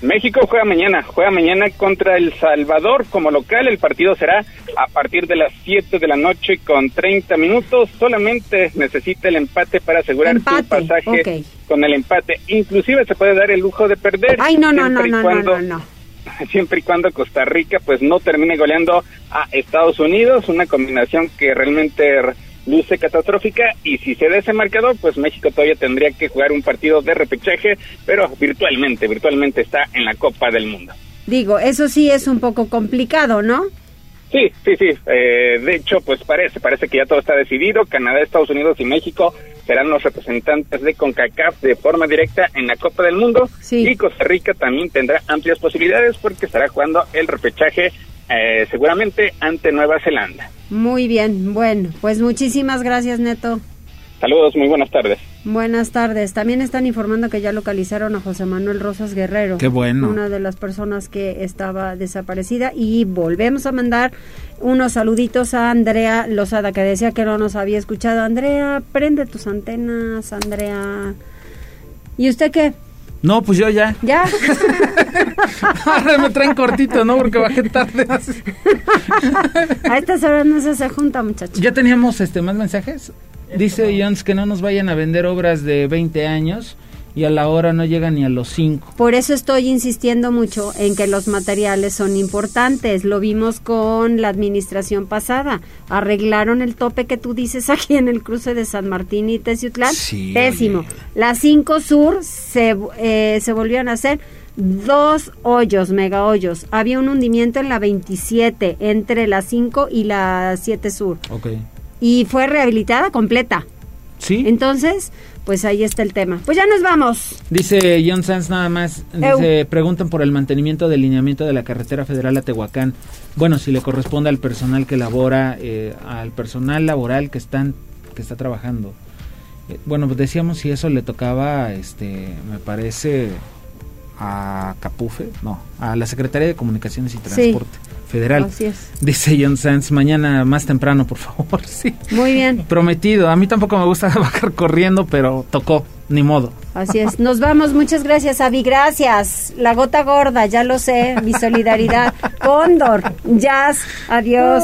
[0.01, 3.67] México juega mañana, juega mañana contra El Salvador como local.
[3.67, 4.45] El partido será
[4.77, 7.89] a partir de las 7 de la noche con 30 minutos.
[7.97, 12.39] Solamente necesita el empate para asegurar Empate, su pasaje con el empate.
[12.47, 14.37] Inclusive se puede dar el lujo de perder.
[14.39, 15.81] Ay, no, no, no, no, no, cuando- no, no.
[16.51, 21.53] Siempre y cuando Costa Rica pues no termine goleando a Estados Unidos, una combinación que
[21.53, 22.21] realmente
[22.69, 26.61] luce catastrófica y si se da ese marcador, pues México todavía tendría que jugar un
[26.61, 30.93] partido de repechaje, pero virtualmente, virtualmente está en la Copa del Mundo.
[31.25, 33.63] Digo, eso sí es un poco complicado, ¿no?
[34.31, 34.89] Sí, sí, sí.
[35.07, 37.85] Eh, de hecho, pues parece, parece que ya todo está decidido.
[37.85, 39.33] Canadá, Estados Unidos y México
[39.65, 43.49] serán los representantes de CONCACAF de forma directa en la Copa del Mundo.
[43.71, 47.91] Y Costa Rica también tendrá amplias posibilidades porque estará jugando el repechaje
[48.29, 50.49] eh, seguramente ante Nueva Zelanda.
[50.69, 53.59] Muy bien, bueno, pues muchísimas gracias, Neto.
[54.19, 55.17] Saludos, muy buenas tardes.
[55.45, 56.33] Buenas tardes.
[56.33, 59.57] También están informando que ya localizaron a José Manuel Rosas Guerrero.
[59.57, 60.09] Qué bueno.
[60.09, 62.73] Una de las personas que estaba desaparecida.
[62.75, 64.11] Y volvemos a mandar
[64.59, 68.21] unos saluditos a Andrea Lozada, que decía que no nos había escuchado.
[68.21, 71.13] Andrea, prende tus antenas, Andrea.
[72.17, 72.73] ¿Y usted qué?
[73.21, 73.95] No, pues yo ya.
[74.01, 74.23] ¿Ya?
[75.85, 77.17] Ahora me traen cortito, ¿no?
[77.17, 78.07] Porque bajé tarde.
[79.89, 81.59] a estas horas no se hace junta, muchachos.
[81.59, 83.11] ¿Ya teníamos este más mensajes?
[83.55, 86.77] Dice Jones que no nos vayan a vender obras de 20 años
[87.15, 88.93] y a la hora no llegan ni a los 5.
[88.95, 93.03] Por eso estoy insistiendo mucho en que los materiales son importantes.
[93.03, 95.61] Lo vimos con la administración pasada.
[95.89, 99.93] Arreglaron el tope que tú dices aquí en el cruce de San Martín y Teciutlán.
[99.93, 100.85] Sí, Pésimo.
[101.15, 104.19] La 5 Sur se, eh, se volvieron a hacer
[104.55, 106.67] dos hoyos, mega hoyos.
[106.71, 111.17] Había un hundimiento en la 27 entre la 5 y la 7 Sur.
[111.29, 111.47] Ok.
[112.01, 113.65] Y fue rehabilitada completa.
[114.19, 114.43] Sí.
[114.45, 115.11] Entonces,
[115.45, 116.39] pues ahí está el tema.
[116.45, 117.41] Pues ya nos vamos.
[117.49, 122.05] Dice John Sanz nada más, dice, preguntan por el mantenimiento del lineamiento de la carretera
[122.05, 122.93] federal a Tehuacán.
[123.35, 127.73] Bueno, si le corresponde al personal que labora, eh, al personal laboral que están,
[128.13, 128.93] que está trabajando.
[129.69, 133.29] Eh, bueno, pues decíamos si eso le tocaba, este, me parece,
[134.19, 137.79] a Capufe, no, a la Secretaría de Comunicaciones y Transporte
[138.09, 138.45] Federal.
[138.45, 138.89] Así es.
[139.01, 141.93] Dice John Sanz, mañana más temprano, por favor, sí.
[142.11, 142.65] Muy bien.
[142.67, 146.51] Prometido, a mí tampoco me gusta bajar corriendo, pero tocó, ni modo.
[146.73, 147.19] Así es.
[147.19, 147.73] Nos vamos.
[147.73, 148.63] Muchas gracias, Avi.
[148.63, 149.53] Gracias.
[149.57, 151.15] La gota gorda, ya lo sé.
[151.23, 152.13] Mi solidaridad.
[152.41, 153.03] Cóndor.
[153.25, 153.81] Jazz.
[154.07, 154.63] Adiós.